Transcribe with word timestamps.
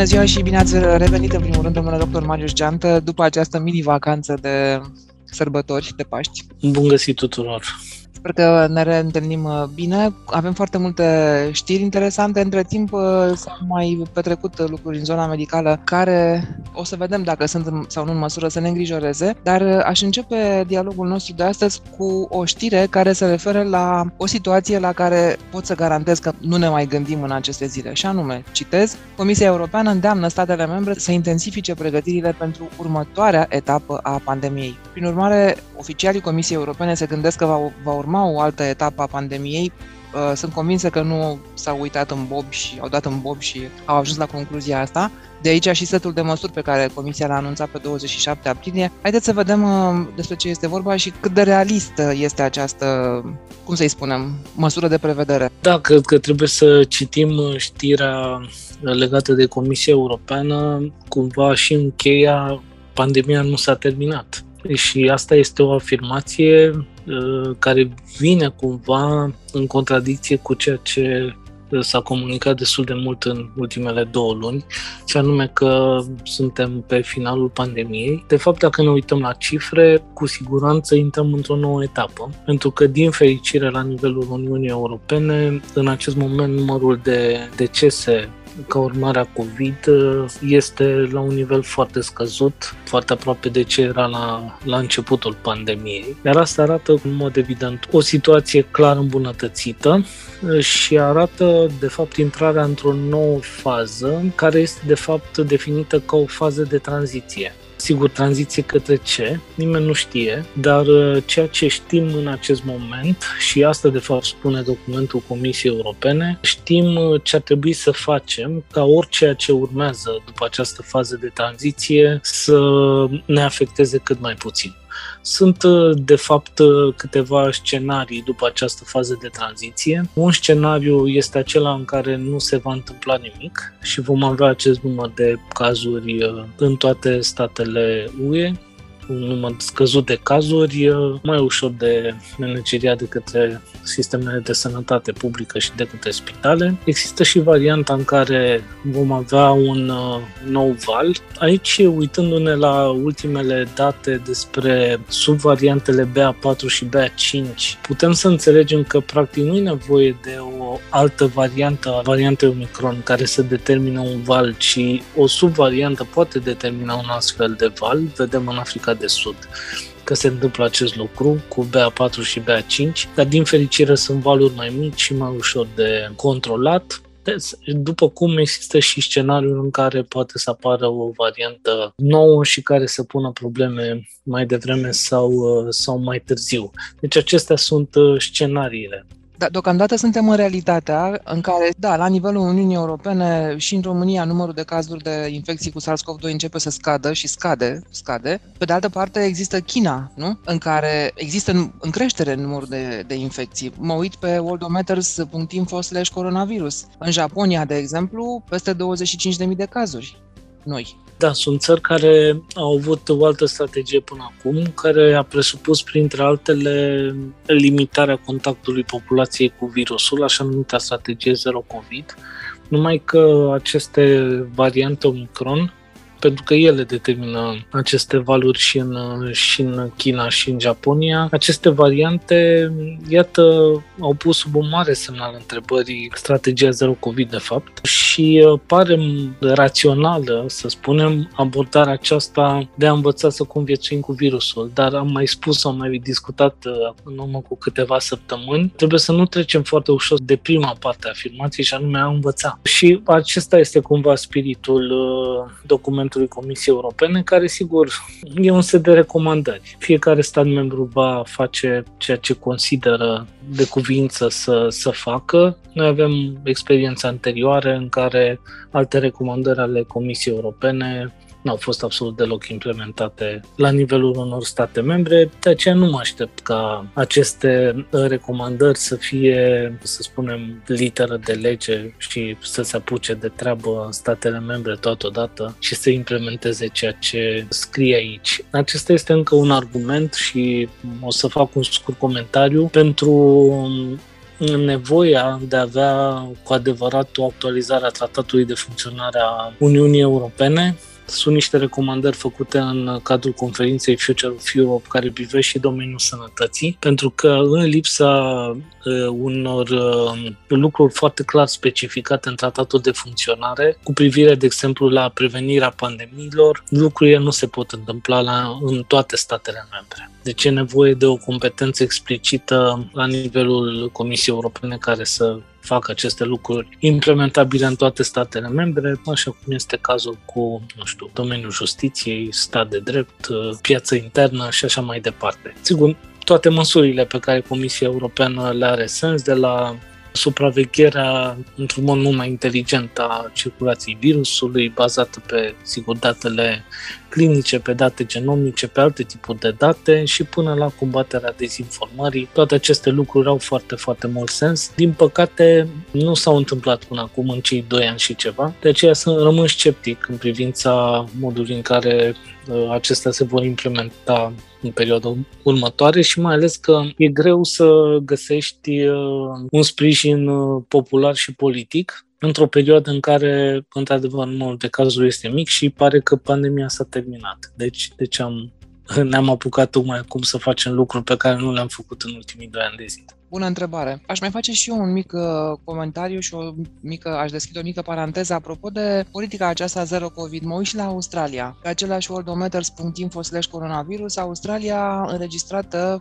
Bună 0.00 0.12
ziua 0.12 0.24
și 0.24 0.42
bine 0.42 0.58
ați 0.58 0.78
revenit 0.78 1.32
în 1.32 1.40
primul 1.40 1.62
rând, 1.62 1.74
domnule 1.74 1.96
doctor 1.96 2.26
Marius 2.26 2.52
Geantă, 2.52 3.00
după 3.04 3.22
această 3.22 3.58
mini-vacanță 3.58 4.38
de 4.40 4.80
sărbători 5.24 5.92
de 5.96 6.02
Paști. 6.02 6.46
Bun 6.60 6.88
găsit 6.88 7.16
tuturor! 7.16 7.64
Sper 8.20 8.32
că 8.32 8.66
ne 8.70 8.82
reîntâlnim 8.82 9.44
uh, 9.44 9.64
bine. 9.74 10.12
Avem 10.26 10.52
foarte 10.52 10.78
multe 10.78 11.48
știri 11.52 11.82
interesante. 11.82 12.40
Între 12.40 12.62
timp 12.62 12.92
uh, 12.92 13.00
s-au 13.34 13.58
mai 13.68 14.02
petrecut 14.12 14.68
lucruri 14.68 14.98
în 14.98 15.04
zona 15.04 15.26
medicală 15.26 15.80
care 15.84 16.48
o 16.74 16.84
să 16.84 16.96
vedem 16.96 17.22
dacă 17.22 17.46
sunt 17.46 17.84
sau 17.88 18.04
nu 18.04 18.10
în 18.10 18.18
măsură 18.18 18.48
să 18.48 18.60
ne 18.60 18.68
îngrijoreze. 18.68 19.36
Dar 19.42 19.60
uh, 19.60 19.80
aș 19.84 20.00
începe 20.00 20.64
dialogul 20.66 21.08
nostru 21.08 21.34
de 21.34 21.42
astăzi 21.42 21.80
cu 21.96 22.26
o 22.30 22.44
știre 22.44 22.86
care 22.90 23.12
se 23.12 23.26
referă 23.26 23.62
la 23.62 24.04
o 24.16 24.26
situație 24.26 24.78
la 24.78 24.92
care 24.92 25.36
pot 25.50 25.66
să 25.66 25.74
garantez 25.74 26.18
că 26.18 26.32
nu 26.40 26.56
ne 26.56 26.68
mai 26.68 26.86
gândim 26.86 27.22
în 27.22 27.30
aceste 27.30 27.66
zile. 27.66 27.92
Și 27.92 28.06
anume, 28.06 28.42
citez, 28.52 28.96
Comisia 29.16 29.46
Europeană 29.46 29.90
îndeamnă 29.90 30.28
statele 30.28 30.66
membre 30.66 30.94
să 30.94 31.12
intensifice 31.12 31.74
pregătirile 31.74 32.34
pentru 32.38 32.68
următoarea 32.78 33.46
etapă 33.48 33.98
a 34.02 34.20
pandemiei. 34.24 34.78
Prin 34.92 35.04
urmare, 35.04 35.56
oficialii 35.76 36.20
Comisiei 36.20 36.58
Europene 36.58 36.94
se 36.94 37.06
gândesc 37.06 37.36
că 37.36 37.44
va, 37.44 37.58
va 37.84 37.92
urma 37.92 38.09
urma 38.10 38.30
o 38.30 38.40
altă 38.40 38.62
etapă 38.62 39.02
a 39.02 39.06
pandemiei, 39.06 39.72
uh, 40.14 40.32
sunt 40.36 40.52
convinsă 40.52 40.90
că 40.90 41.02
nu 41.02 41.38
s-au 41.54 41.80
uitat 41.80 42.10
în 42.10 42.26
bob 42.28 42.50
și 42.50 42.78
au 42.80 42.88
dat 42.88 43.04
în 43.04 43.20
bob 43.20 43.40
și 43.40 43.60
au 43.84 43.96
ajuns 43.96 44.18
la 44.18 44.26
concluzia 44.26 44.80
asta. 44.80 45.10
De 45.42 45.48
aici 45.48 45.68
și 45.68 45.84
setul 45.84 46.12
de 46.12 46.20
măsuri 46.20 46.52
pe 46.52 46.60
care 46.60 46.90
Comisia 46.94 47.26
l-a 47.26 47.36
anunțat 47.36 47.68
pe 47.68 47.78
27 47.82 48.48
aprilie. 48.48 48.92
Haideți 49.02 49.24
să 49.24 49.32
vedem 49.32 49.62
uh, 49.62 50.06
despre 50.16 50.36
ce 50.36 50.48
este 50.48 50.68
vorba 50.68 50.96
și 50.96 51.12
cât 51.20 51.32
de 51.32 51.42
realistă 51.42 52.12
este 52.14 52.42
această, 52.42 52.86
cum 53.64 53.74
să-i 53.74 53.88
spunem, 53.88 54.34
măsură 54.54 54.88
de 54.88 54.98
prevedere. 54.98 55.50
Da, 55.60 55.78
cred 55.78 56.04
că 56.04 56.18
trebuie 56.18 56.48
să 56.48 56.84
citim 56.84 57.30
știrea 57.56 58.40
legată 58.80 59.32
de 59.32 59.46
Comisia 59.46 59.92
Europeană, 59.92 60.90
cumva 61.08 61.54
și 61.54 61.74
încheia 61.74 62.62
pandemia 62.94 63.42
nu 63.42 63.56
s-a 63.56 63.74
terminat. 63.74 64.44
Și 64.74 65.08
asta 65.12 65.34
este 65.34 65.62
o 65.62 65.72
afirmație 65.72 66.84
Uh, 67.10 67.50
care 67.58 67.90
vine 68.18 68.48
cumva 68.48 69.30
în 69.52 69.66
contradicție 69.66 70.36
cu 70.36 70.54
ceea 70.54 70.76
ce 70.82 71.34
uh, 71.70 71.80
s-a 71.82 72.00
comunicat 72.00 72.56
destul 72.56 72.84
de 72.84 72.94
mult 72.94 73.22
în 73.22 73.48
ultimele 73.56 74.04
două 74.04 74.34
luni, 74.34 74.64
și 75.06 75.16
anume 75.16 75.50
că 75.52 75.98
suntem 76.22 76.84
pe 76.86 77.00
finalul 77.00 77.48
pandemiei. 77.48 78.24
De 78.28 78.36
fapt, 78.36 78.58
dacă 78.58 78.82
ne 78.82 78.88
uităm 78.88 79.18
la 79.18 79.32
cifre, 79.32 80.02
cu 80.14 80.26
siguranță 80.26 80.94
intrăm 80.94 81.32
într-o 81.32 81.56
nouă 81.56 81.82
etapă, 81.82 82.30
pentru 82.44 82.70
că, 82.70 82.86
din 82.86 83.10
fericire, 83.10 83.70
la 83.70 83.82
nivelul 83.82 84.26
Uniunii 84.30 84.68
Europene, 84.68 85.60
în 85.74 85.88
acest 85.88 86.16
moment 86.16 86.58
numărul 86.58 87.00
de 87.02 87.38
decese 87.56 88.28
ca 88.68 88.78
urmare 88.78 89.18
a 89.18 89.24
COVID 89.24 89.78
este 90.46 91.08
la 91.12 91.20
un 91.20 91.34
nivel 91.34 91.62
foarte 91.62 92.00
scăzut, 92.00 92.74
foarte 92.84 93.12
aproape 93.12 93.48
de 93.48 93.62
ce 93.62 93.80
era 93.80 94.06
la, 94.06 94.58
la 94.64 94.78
începutul 94.78 95.36
pandemiei. 95.40 96.16
Iar 96.24 96.36
asta 96.36 96.62
arată 96.62 96.92
în 96.92 97.14
mod 97.14 97.36
evident 97.36 97.88
o 97.92 98.00
situație 98.00 98.62
clar 98.62 98.96
îmbunătățită 98.96 100.04
și 100.58 100.98
arată 100.98 101.66
de 101.80 101.86
fapt 101.86 102.16
intrarea 102.16 102.64
într-o 102.64 102.92
nouă 102.92 103.38
fază 103.38 104.32
care 104.34 104.58
este 104.58 104.80
de 104.86 104.94
fapt 104.94 105.38
definită 105.38 106.00
ca 106.00 106.16
o 106.16 106.26
fază 106.26 106.62
de 106.62 106.78
tranziție. 106.78 107.54
Sigur, 107.80 108.10
tranziție 108.10 108.62
către 108.62 108.96
ce? 108.96 109.38
Nimeni 109.54 109.84
nu 109.84 109.92
știe, 109.92 110.44
dar 110.52 110.86
uh, 110.86 111.22
ceea 111.26 111.46
ce 111.46 111.68
știm 111.68 112.14
în 112.14 112.26
acest 112.26 112.64
moment, 112.64 113.24
și 113.38 113.64
asta 113.64 113.88
de 113.88 113.98
fapt 113.98 114.24
spune 114.24 114.60
documentul 114.60 115.22
Comisiei 115.28 115.72
Europene, 115.76 116.38
știm 116.42 116.96
uh, 116.96 117.20
ce 117.22 117.36
ar 117.36 117.42
trebui 117.42 117.72
să 117.72 117.90
facem 117.90 118.64
ca 118.70 118.84
orice 118.84 119.34
ce 119.38 119.52
urmează 119.52 120.22
după 120.24 120.44
această 120.44 120.82
fază 120.82 121.18
de 121.20 121.30
tranziție 121.34 122.20
să 122.22 122.58
ne 123.24 123.42
afecteze 123.42 123.98
cât 123.98 124.20
mai 124.20 124.34
puțin. 124.34 124.74
Sunt, 125.20 125.62
uh, 125.62 125.96
de 126.04 126.16
fapt, 126.16 126.58
uh, 126.58 126.94
câteva 126.96 127.48
scenarii 127.52 128.22
după 128.22 128.46
această 128.46 128.84
fază 128.84 129.18
de 129.20 129.28
tranziție. 129.28 130.10
Un 130.14 130.32
scenariu 130.32 131.06
este 131.06 131.38
acela 131.38 131.72
în 131.72 131.84
care 131.84 132.16
nu 132.16 132.38
se 132.38 132.56
va 132.56 132.72
întâmpla 132.72 133.16
nimic 133.16 133.72
și 133.82 134.00
vom 134.00 134.22
avea 134.22 134.46
acest 134.46 134.80
număr 134.80 135.10
de 135.14 135.36
cazuri 135.54 136.24
uh, 136.24 136.44
în 136.56 136.76
toate 136.76 137.20
statele 137.20 138.10
UE 138.28 138.52
un 139.10 139.16
număr 139.16 139.54
scăzut 139.58 140.06
de 140.06 140.20
cazuri, 140.22 140.92
mai 141.22 141.38
ușor 141.38 141.70
de 141.78 142.14
manageriat 142.36 142.98
de 142.98 143.04
către 143.04 143.62
sistemele 143.82 144.38
de 144.38 144.52
sănătate 144.52 145.12
publică 145.12 145.58
și 145.58 145.70
de 145.76 145.84
către 145.84 146.10
spitale. 146.10 146.76
Există 146.84 147.22
și 147.22 147.40
varianta 147.40 147.94
în 147.94 148.04
care 148.04 148.64
vom 148.82 149.12
avea 149.12 149.50
un 149.50 149.88
uh, 149.88 150.20
nou 150.44 150.76
val. 150.86 151.16
Aici, 151.38 151.78
uitându-ne 151.78 152.54
la 152.54 152.88
ultimele 152.88 153.66
date 153.74 154.22
despre 154.26 155.00
subvariantele 155.08 156.08
BA4 156.12 156.66
și 156.66 156.88
BA5, 156.88 157.80
putem 157.82 158.12
să 158.12 158.28
înțelegem 158.28 158.82
că 158.82 159.00
practic 159.00 159.44
nu 159.44 159.56
e 159.56 159.60
nevoie 159.60 160.16
de 160.22 160.36
o 160.60 160.78
altă 160.88 161.26
variantă 161.26 161.94
a 161.98 162.00
variantei 162.00 162.48
Omicron 162.48 163.00
care 163.04 163.24
să 163.24 163.42
determină 163.42 164.00
un 164.00 164.22
val, 164.22 164.54
ci 164.58 165.02
o 165.16 165.26
subvariantă 165.26 166.08
poate 166.14 166.38
determina 166.38 166.94
un 166.94 167.08
astfel 167.08 167.54
de 167.58 167.72
val. 167.78 168.00
Vedem 168.16 168.46
în 168.46 168.56
Africa 168.56 168.94
de 169.00 169.06
Sud 169.06 169.36
că 170.10 170.16
se 170.16 170.28
întâmplă 170.28 170.64
acest 170.64 170.96
lucru 170.96 171.42
cu 171.48 171.66
BA4 171.66 172.22
și 172.22 172.40
BA5, 172.40 173.14
dar 173.14 173.26
din 173.26 173.44
fericire 173.44 173.94
sunt 173.94 174.20
valuri 174.20 174.54
mai 174.54 174.72
mici 174.78 175.00
și 175.00 175.14
mai 175.14 175.34
ușor 175.36 175.66
de 175.74 176.10
controlat. 176.16 177.00
După 177.66 178.08
cum 178.08 178.38
există 178.38 178.78
și 178.78 179.00
scenariul 179.00 179.60
în 179.62 179.70
care 179.70 180.02
poate 180.02 180.32
să 180.34 180.50
apară 180.50 180.86
o 180.86 181.10
variantă 181.16 181.92
nouă 181.96 182.44
și 182.44 182.62
care 182.62 182.86
să 182.86 183.02
pună 183.02 183.30
probleme 183.30 184.08
mai 184.22 184.46
devreme 184.46 184.90
sau, 184.90 185.32
sau 185.68 185.98
mai 185.98 186.18
târziu. 186.18 186.70
Deci 187.00 187.16
acestea 187.16 187.56
sunt 187.56 187.94
uh, 187.94 188.20
scenariile. 188.20 189.06
Da, 189.40 189.48
deocamdată 189.48 189.96
suntem 189.96 190.28
în 190.28 190.36
realitatea 190.36 191.20
în 191.24 191.40
care, 191.40 191.70
da, 191.78 191.96
la 191.96 192.06
nivelul 192.06 192.48
Uniunii 192.48 192.74
Europene 192.74 193.54
și 193.56 193.74
în 193.74 193.82
România 193.82 194.24
numărul 194.24 194.54
de 194.54 194.62
cazuri 194.62 195.02
de 195.02 195.28
infecții 195.30 195.70
cu 195.70 195.80
SARS-CoV-2 195.80 196.30
începe 196.30 196.58
să 196.58 196.70
scadă 196.70 197.12
și 197.12 197.26
scade, 197.26 197.82
scade. 197.90 198.40
Pe 198.58 198.64
de 198.64 198.72
altă 198.72 198.88
parte 198.88 199.24
există 199.24 199.60
China, 199.60 200.12
nu? 200.14 200.38
În 200.44 200.58
care 200.58 201.12
există 201.14 201.72
în 201.80 201.90
creștere 201.90 202.34
numărul 202.34 202.66
de, 202.68 203.04
de 203.06 203.14
infecții. 203.14 203.72
Mă 203.78 203.92
uit 203.92 204.14
pe 204.14 204.38
worldometers.info 204.38 205.80
slash 205.80 206.10
coronavirus. 206.10 206.86
În 206.98 207.10
Japonia, 207.10 207.64
de 207.64 207.76
exemplu, 207.76 208.44
peste 208.48 208.74
25.000 208.74 209.56
de 209.56 209.64
cazuri 209.64 210.22
noi. 210.64 210.96
Da, 211.20 211.32
sunt 211.32 211.60
țări 211.60 211.80
care 211.80 212.42
au 212.54 212.76
avut 212.76 213.08
o 213.08 213.24
altă 213.24 213.44
strategie 213.44 214.00
până 214.00 214.32
acum, 214.34 214.62
care 214.74 215.14
a 215.14 215.22
presupus, 215.22 215.82
printre 215.82 216.22
altele, 216.22 217.14
limitarea 217.46 218.16
contactului 218.16 218.82
populației 218.82 219.52
cu 219.58 219.66
virusul, 219.66 220.22
așa 220.22 220.44
numită 220.44 220.78
strategie 220.78 221.32
zero 221.32 221.64
COVID, 221.66 222.14
numai 222.68 223.02
că 223.04 223.50
aceste 223.54 224.26
variante 224.54 225.06
Omicron 225.06 225.74
pentru 226.20 226.44
că 226.44 226.54
ele 226.54 226.82
determină 226.82 227.66
aceste 227.70 228.18
valuri 228.18 228.58
și 228.58 228.78
în, 228.78 229.28
și 229.32 229.60
în 229.60 229.90
China 229.96 230.28
și 230.28 230.50
în 230.50 230.60
Japonia. 230.60 231.28
Aceste 231.30 231.68
variante, 231.68 232.72
iată, 233.08 233.42
au 234.00 234.14
pus 234.14 234.36
sub 234.36 234.54
un 234.54 234.68
mare 234.68 234.92
semnal 234.92 235.34
întrebării 235.38 236.10
strategia 236.14 236.70
zero 236.70 236.92
COVID, 236.92 237.30
de 237.30 237.38
fapt, 237.38 237.84
și 237.84 238.46
uh, 238.46 238.60
pare 238.66 238.98
rațională, 239.40 240.44
să 240.46 240.68
spunem, 240.68 241.30
abordarea 241.34 241.92
aceasta 241.92 242.68
de 242.74 242.86
a 242.86 242.92
învăța 242.92 243.30
să 243.30 243.44
conviețuim 243.44 244.00
cu 244.00 244.12
virusul. 244.12 244.70
Dar 244.74 244.94
am 244.94 245.10
mai 245.12 245.26
spus, 245.26 245.64
am 245.64 245.76
mai 245.76 246.00
discutat 246.02 246.56
uh, 246.66 246.94
în 247.04 247.18
urmă 247.18 247.40
cu 247.48 247.56
câteva 247.56 247.98
săptămâni, 247.98 248.72
trebuie 248.76 248.98
să 248.98 249.12
nu 249.12 249.26
trecem 249.26 249.62
foarte 249.62 249.90
ușor 249.90 250.18
de 250.22 250.36
prima 250.36 250.76
parte 250.80 251.06
a 251.06 251.10
afirmației 251.10 251.64
și 251.64 251.74
anume 251.74 251.98
a 251.98 252.06
învăța. 252.06 252.58
Și 252.62 253.00
acesta 253.04 253.58
este 253.58 253.80
cumva 253.80 254.14
spiritul 254.14 254.90
uh, 254.90 255.50
documentului 256.10 256.28
Parlamentului 256.28 256.28
Comisiei 256.28 256.74
Europene, 256.74 257.22
care, 257.22 257.46
sigur, 257.46 257.88
e 258.36 258.50
un 258.50 258.60
set 258.60 258.82
de 258.82 258.92
recomandări. 258.92 259.76
Fiecare 259.78 260.20
stat 260.20 260.46
membru 260.46 260.90
va 260.92 261.22
face 261.26 261.82
ceea 261.96 262.16
ce 262.16 262.34
consideră 262.34 263.26
de 263.48 263.66
cuvință 263.66 264.28
să, 264.28 264.66
să 264.68 264.90
facă. 264.90 265.58
Noi 265.72 265.86
avem 265.86 266.40
experiența 266.44 267.08
anterioare 267.08 267.74
în 267.74 267.88
care 267.88 268.40
alte 268.70 268.98
recomandări 268.98 269.58
ale 269.58 269.82
Comisiei 269.82 270.34
Europene 270.34 271.12
nu 271.42 271.50
au 271.50 271.56
fost 271.56 271.82
absolut 271.82 272.16
deloc 272.16 272.48
implementate 272.48 273.40
la 273.56 273.70
nivelul 273.70 274.16
unor 274.16 274.44
state 274.44 274.80
membre, 274.80 275.30
de 275.40 275.50
aceea 275.50 275.74
nu 275.74 275.86
mă 275.86 275.98
aștept 275.98 276.40
ca 276.40 276.86
aceste 276.92 277.74
recomandări 277.90 278.78
să 278.78 278.96
fie, 278.96 279.78
să 279.82 280.02
spunem, 280.02 280.62
literă 280.66 281.20
de 281.24 281.32
lege 281.32 281.94
și 281.96 282.36
să 282.42 282.62
se 282.62 282.76
apuce 282.76 283.14
de 283.14 283.28
treabă 283.28 283.82
în 283.86 283.92
statele 283.92 284.38
membre 284.38 284.76
totodată 284.80 285.56
și 285.58 285.74
să 285.74 285.90
implementeze 285.90 286.66
ceea 286.66 286.92
ce 286.92 287.46
scrie 287.48 287.94
aici. 287.94 288.44
Acesta 288.50 288.92
este 288.92 289.12
încă 289.12 289.34
un 289.34 289.50
argument 289.50 290.14
și 290.14 290.68
o 291.00 291.10
să 291.10 291.26
fac 291.26 291.54
un 291.54 291.62
scurt 291.62 291.98
comentariu 291.98 292.66
pentru 292.66 293.10
nevoia 294.46 295.40
de 295.48 295.56
a 295.56 295.60
avea 295.60 296.26
cu 296.42 296.52
adevărat 296.52 297.16
o 297.16 297.24
actualizare 297.24 297.84
a 297.84 297.88
tratatului 297.88 298.44
de 298.44 298.54
funcționare 298.54 299.18
a 299.18 299.52
Uniunii 299.58 300.00
Europene 300.00 300.76
sunt 301.10 301.34
niște 301.34 301.56
recomandări 301.56 302.16
făcute 302.16 302.58
în 302.58 303.00
cadrul 303.02 303.32
conferinței 303.32 303.96
Future 303.96 304.32
of 304.32 304.54
Europe 304.54 304.86
care 304.88 305.10
privește 305.10 305.40
și 305.40 305.58
domeniul 305.58 305.98
sănătății, 305.98 306.76
pentru 306.80 307.10
că 307.10 307.28
în 307.28 307.64
lipsa 307.64 308.10
uh, 308.84 309.06
unor 309.08 309.68
uh, 309.68 310.32
lucruri 310.48 310.92
foarte 310.92 311.22
clar 311.22 311.46
specificate 311.46 312.28
în 312.28 312.36
tratatul 312.36 312.80
de 312.80 312.90
funcționare, 312.90 313.78
cu 313.82 313.92
privire, 313.92 314.34
de 314.34 314.46
exemplu, 314.46 314.88
la 314.88 315.08
prevenirea 315.08 315.70
pandemiilor, 315.70 316.64
lucrurile 316.68 317.18
nu 317.18 317.30
se 317.30 317.46
pot 317.46 317.70
întâmpla 317.70 318.20
la, 318.20 318.58
în 318.62 318.82
toate 318.82 319.16
statele 319.16 319.68
membre. 319.72 320.10
Deci 320.22 320.44
e 320.44 320.50
nevoie 320.50 320.94
de 320.94 321.06
o 321.06 321.16
competență 321.16 321.82
explicită 321.82 322.88
la 322.92 323.06
nivelul 323.06 323.90
Comisiei 323.92 324.34
Europene 324.34 324.76
care 324.76 325.04
să 325.04 325.38
facă 325.60 325.90
aceste 325.90 326.24
lucruri 326.24 326.76
implementabile 326.78 327.66
în 327.66 327.74
toate 327.74 328.02
statele 328.02 328.48
membre, 328.48 329.00
așa 329.06 329.30
cum 329.30 329.52
este 329.52 329.76
cazul 329.80 330.18
cu, 330.24 330.62
nu 330.76 330.84
știu, 330.84 331.10
domeniul 331.12 331.50
justiției, 331.50 332.28
stat 332.32 332.68
de 332.68 332.78
drept, 332.78 333.26
piață 333.62 333.94
internă 333.94 334.50
și 334.50 334.64
așa 334.64 334.80
mai 334.80 335.00
departe. 335.00 335.54
Sigur, 335.60 335.96
toate 336.24 336.48
măsurile 336.48 337.04
pe 337.04 337.18
care 337.18 337.40
Comisia 337.40 337.86
Europeană 337.86 338.50
le 338.50 338.66
are 338.66 338.86
sens, 338.86 339.22
de 339.22 339.34
la 339.34 339.76
supravegherea 340.12 341.36
într-un 341.56 341.84
mod 341.84 341.98
mult 341.98 342.16
mai 342.16 342.28
inteligent 342.28 342.98
a 342.98 343.30
circulației 343.32 343.96
virusului, 344.00 344.68
bazată 344.68 345.22
pe, 345.26 345.54
sigur, 345.62 345.96
datele 345.96 346.64
clinice, 347.08 347.58
pe 347.58 347.72
date 347.72 348.04
genomice, 348.04 348.66
pe 348.66 348.80
alte 348.80 349.02
tipuri 349.02 349.38
de 349.38 349.54
date 349.58 350.04
și 350.04 350.24
până 350.24 350.54
la 350.54 350.68
combaterea 350.68 351.34
dezinformării. 351.36 352.28
Toate 352.32 352.54
aceste 352.54 352.90
lucruri 352.90 353.28
au 353.28 353.38
foarte, 353.38 353.74
foarte 353.74 354.06
mult 354.06 354.28
sens. 354.28 354.72
Din 354.74 354.92
păcate, 354.92 355.68
nu 355.90 356.14
s-au 356.14 356.36
întâmplat 356.36 356.84
până 356.84 357.00
acum 357.00 357.28
în 357.28 357.40
cei 357.40 357.64
doi 357.68 357.86
ani 357.86 357.98
și 357.98 358.14
ceva, 358.14 358.54
de 358.60 358.68
aceea 358.68 358.92
sunt 358.92 359.20
rămân 359.20 359.46
sceptic 359.46 360.06
în 360.08 360.16
privința 360.16 361.04
modului 361.18 361.54
în 361.54 361.62
care 361.62 362.14
uh, 362.14 362.39
acestea 362.70 363.10
se 363.10 363.24
vor 363.24 363.44
implementa 363.44 364.32
în 364.62 364.70
perioada 364.70 365.16
următoare 365.42 366.00
și 366.00 366.20
mai 366.20 366.34
ales 366.34 366.56
că 366.56 366.82
e 366.96 367.08
greu 367.08 367.44
să 367.44 367.98
găsești 368.02 368.86
uh, 368.86 368.96
un 369.50 369.62
sprijin 369.62 370.26
uh, 370.26 370.62
popular 370.68 371.14
și 371.14 371.34
politic 371.34 372.04
într-o 372.18 372.46
perioadă 372.46 372.90
în 372.90 373.00
care, 373.00 373.66
într-adevăr, 373.74 374.26
numărul 374.26 374.56
de 374.56 374.68
cazuri 374.68 375.06
este 375.06 375.28
mic 375.28 375.48
și 375.48 375.70
pare 375.70 376.00
că 376.00 376.16
pandemia 376.16 376.68
s-a 376.68 376.84
terminat. 376.84 377.52
Deci, 377.56 377.90
deci 377.96 378.20
am, 378.20 378.52
ne-am 378.94 379.30
apucat 379.30 379.70
tocmai 379.70 379.98
acum 379.98 380.22
să 380.22 380.38
facem 380.38 380.72
lucruri 380.72 381.04
pe 381.04 381.16
care 381.16 381.36
nu 381.36 381.52
le-am 381.52 381.68
făcut 381.68 382.02
în 382.02 382.14
ultimii 382.14 382.48
doi 382.48 382.62
ani 382.62 382.76
de 382.76 382.86
zile. 382.88 383.04
Bună 383.28 383.46
întrebare. 383.46 384.02
Aș 384.06 384.20
mai 384.20 384.30
face 384.30 384.52
și 384.52 384.70
eu 384.70 384.80
un 384.80 384.92
mic 384.92 385.12
uh, 385.12 385.22
comentariu 385.64 386.20
și 386.20 386.34
o 386.34 386.54
mică, 386.80 387.08
aș 387.08 387.30
deschide 387.30 387.58
o 387.58 387.62
mică 387.62 387.82
paranteză 387.82 388.34
apropo 388.34 388.68
de 388.68 389.04
politica 389.10 389.46
aceasta 389.46 389.84
zero 389.84 390.08
COVID. 390.08 390.42
Mă 390.42 390.54
uit 390.54 390.66
și 390.66 390.76
la 390.76 390.84
Australia. 390.84 391.56
Pe 391.62 391.68
același 391.68 392.10
worldometers.info 392.10 393.22
slash 393.22 393.48
coronavirus, 393.48 394.16
Australia 394.16 394.80
a 394.80 395.10
înregistrat 395.10 395.74
uh, 395.74 396.00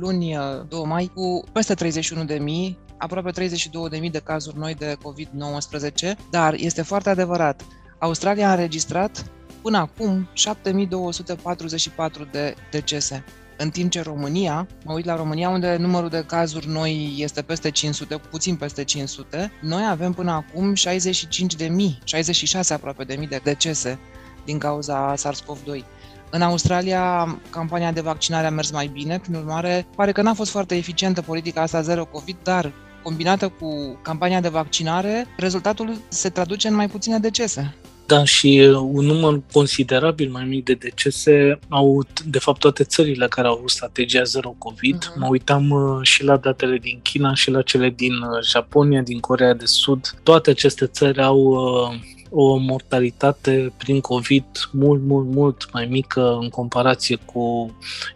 luni 0.00 0.36
2 0.68 0.78
uh, 0.80 0.86
mai 0.86 1.10
cu 1.14 1.44
peste 1.52 1.74
31 1.74 2.24
de 2.24 2.38
mii 2.38 2.78
aproape 2.98 3.30
32.000 3.30 4.10
de 4.10 4.20
cazuri 4.24 4.58
noi 4.58 4.74
de 4.74 4.96
COVID-19, 4.96 6.16
dar 6.30 6.54
este 6.54 6.82
foarte 6.82 7.10
adevărat, 7.10 7.64
Australia 7.98 8.48
a 8.48 8.52
înregistrat 8.52 9.24
până 9.62 9.78
acum 9.78 10.28
7244 10.32 12.28
de 12.30 12.54
decese. 12.70 13.24
În 13.60 13.70
timp 13.70 13.90
ce 13.90 14.02
România, 14.02 14.66
mă 14.84 14.92
uit 14.92 15.04
la 15.04 15.16
România 15.16 15.48
unde 15.48 15.76
numărul 15.76 16.08
de 16.08 16.24
cazuri 16.26 16.68
noi 16.68 17.14
este 17.18 17.42
peste 17.42 17.70
500, 17.70 18.16
puțin 18.30 18.56
peste 18.56 18.84
500, 18.84 19.52
noi 19.60 19.86
avem 19.88 20.12
până 20.12 20.30
acum 20.30 20.74
65 20.74 21.54
de 21.54 21.66
mii, 21.66 21.98
66 22.04 22.74
aproape 22.74 23.04
de 23.04 23.14
mii 23.14 23.28
de 23.28 23.40
decese 23.42 23.98
din 24.44 24.58
cauza 24.58 25.14
SARS-CoV-2. 25.16 25.84
În 26.30 26.42
Australia, 26.42 27.38
campania 27.50 27.92
de 27.92 28.00
vaccinare 28.00 28.46
a 28.46 28.50
mers 28.50 28.70
mai 28.70 28.86
bine, 28.86 29.18
prin 29.18 29.34
urmare, 29.34 29.86
pare 29.96 30.12
că 30.12 30.22
n-a 30.22 30.34
fost 30.34 30.50
foarte 30.50 30.76
eficientă 30.76 31.22
politica 31.22 31.62
asta 31.62 31.80
zero 31.80 32.04
COVID, 32.04 32.36
dar 32.42 32.72
combinată 33.02 33.48
cu 33.48 33.98
campania 34.02 34.40
de 34.40 34.48
vaccinare, 34.48 35.26
rezultatul 35.36 35.98
se 36.08 36.28
traduce 36.28 36.68
în 36.68 36.74
mai 36.74 36.88
puține 36.88 37.18
decese. 37.18 37.74
Da, 38.08 38.24
și 38.24 38.68
uh, 38.70 38.76
un 38.92 39.04
număr 39.04 39.40
considerabil 39.52 40.30
mai 40.30 40.44
mic 40.44 40.64
de 40.64 40.74
decese 40.74 41.58
au, 41.68 42.04
de 42.24 42.38
fapt, 42.38 42.58
toate 42.58 42.84
țările 42.84 43.26
care 43.28 43.46
au 43.46 43.54
avut 43.56 43.70
strategia 43.70 44.22
zero 44.22 44.54
COVID. 44.58 45.04
Uh-huh. 45.04 45.18
Mă 45.18 45.26
uitam 45.30 45.70
uh, 45.70 45.98
și 46.02 46.24
la 46.24 46.36
datele 46.36 46.78
din 46.78 47.00
China 47.02 47.34
și 47.34 47.50
la 47.50 47.62
cele 47.62 47.90
din 47.90 48.12
uh, 48.12 48.42
Japonia, 48.42 49.02
din 49.02 49.20
Corea 49.20 49.54
de 49.54 49.66
Sud. 49.66 50.14
Toate 50.22 50.50
aceste 50.50 50.86
țări 50.86 51.22
au 51.22 51.56
o 52.30 52.56
mortalitate 52.56 53.72
prin 53.76 54.00
COVID 54.00 54.44
mult, 54.72 55.02
mult, 55.02 55.26
mult 55.26 55.72
mai 55.72 55.86
mică 55.86 56.38
în 56.40 56.48
comparație 56.48 57.18
cu, 57.24 57.40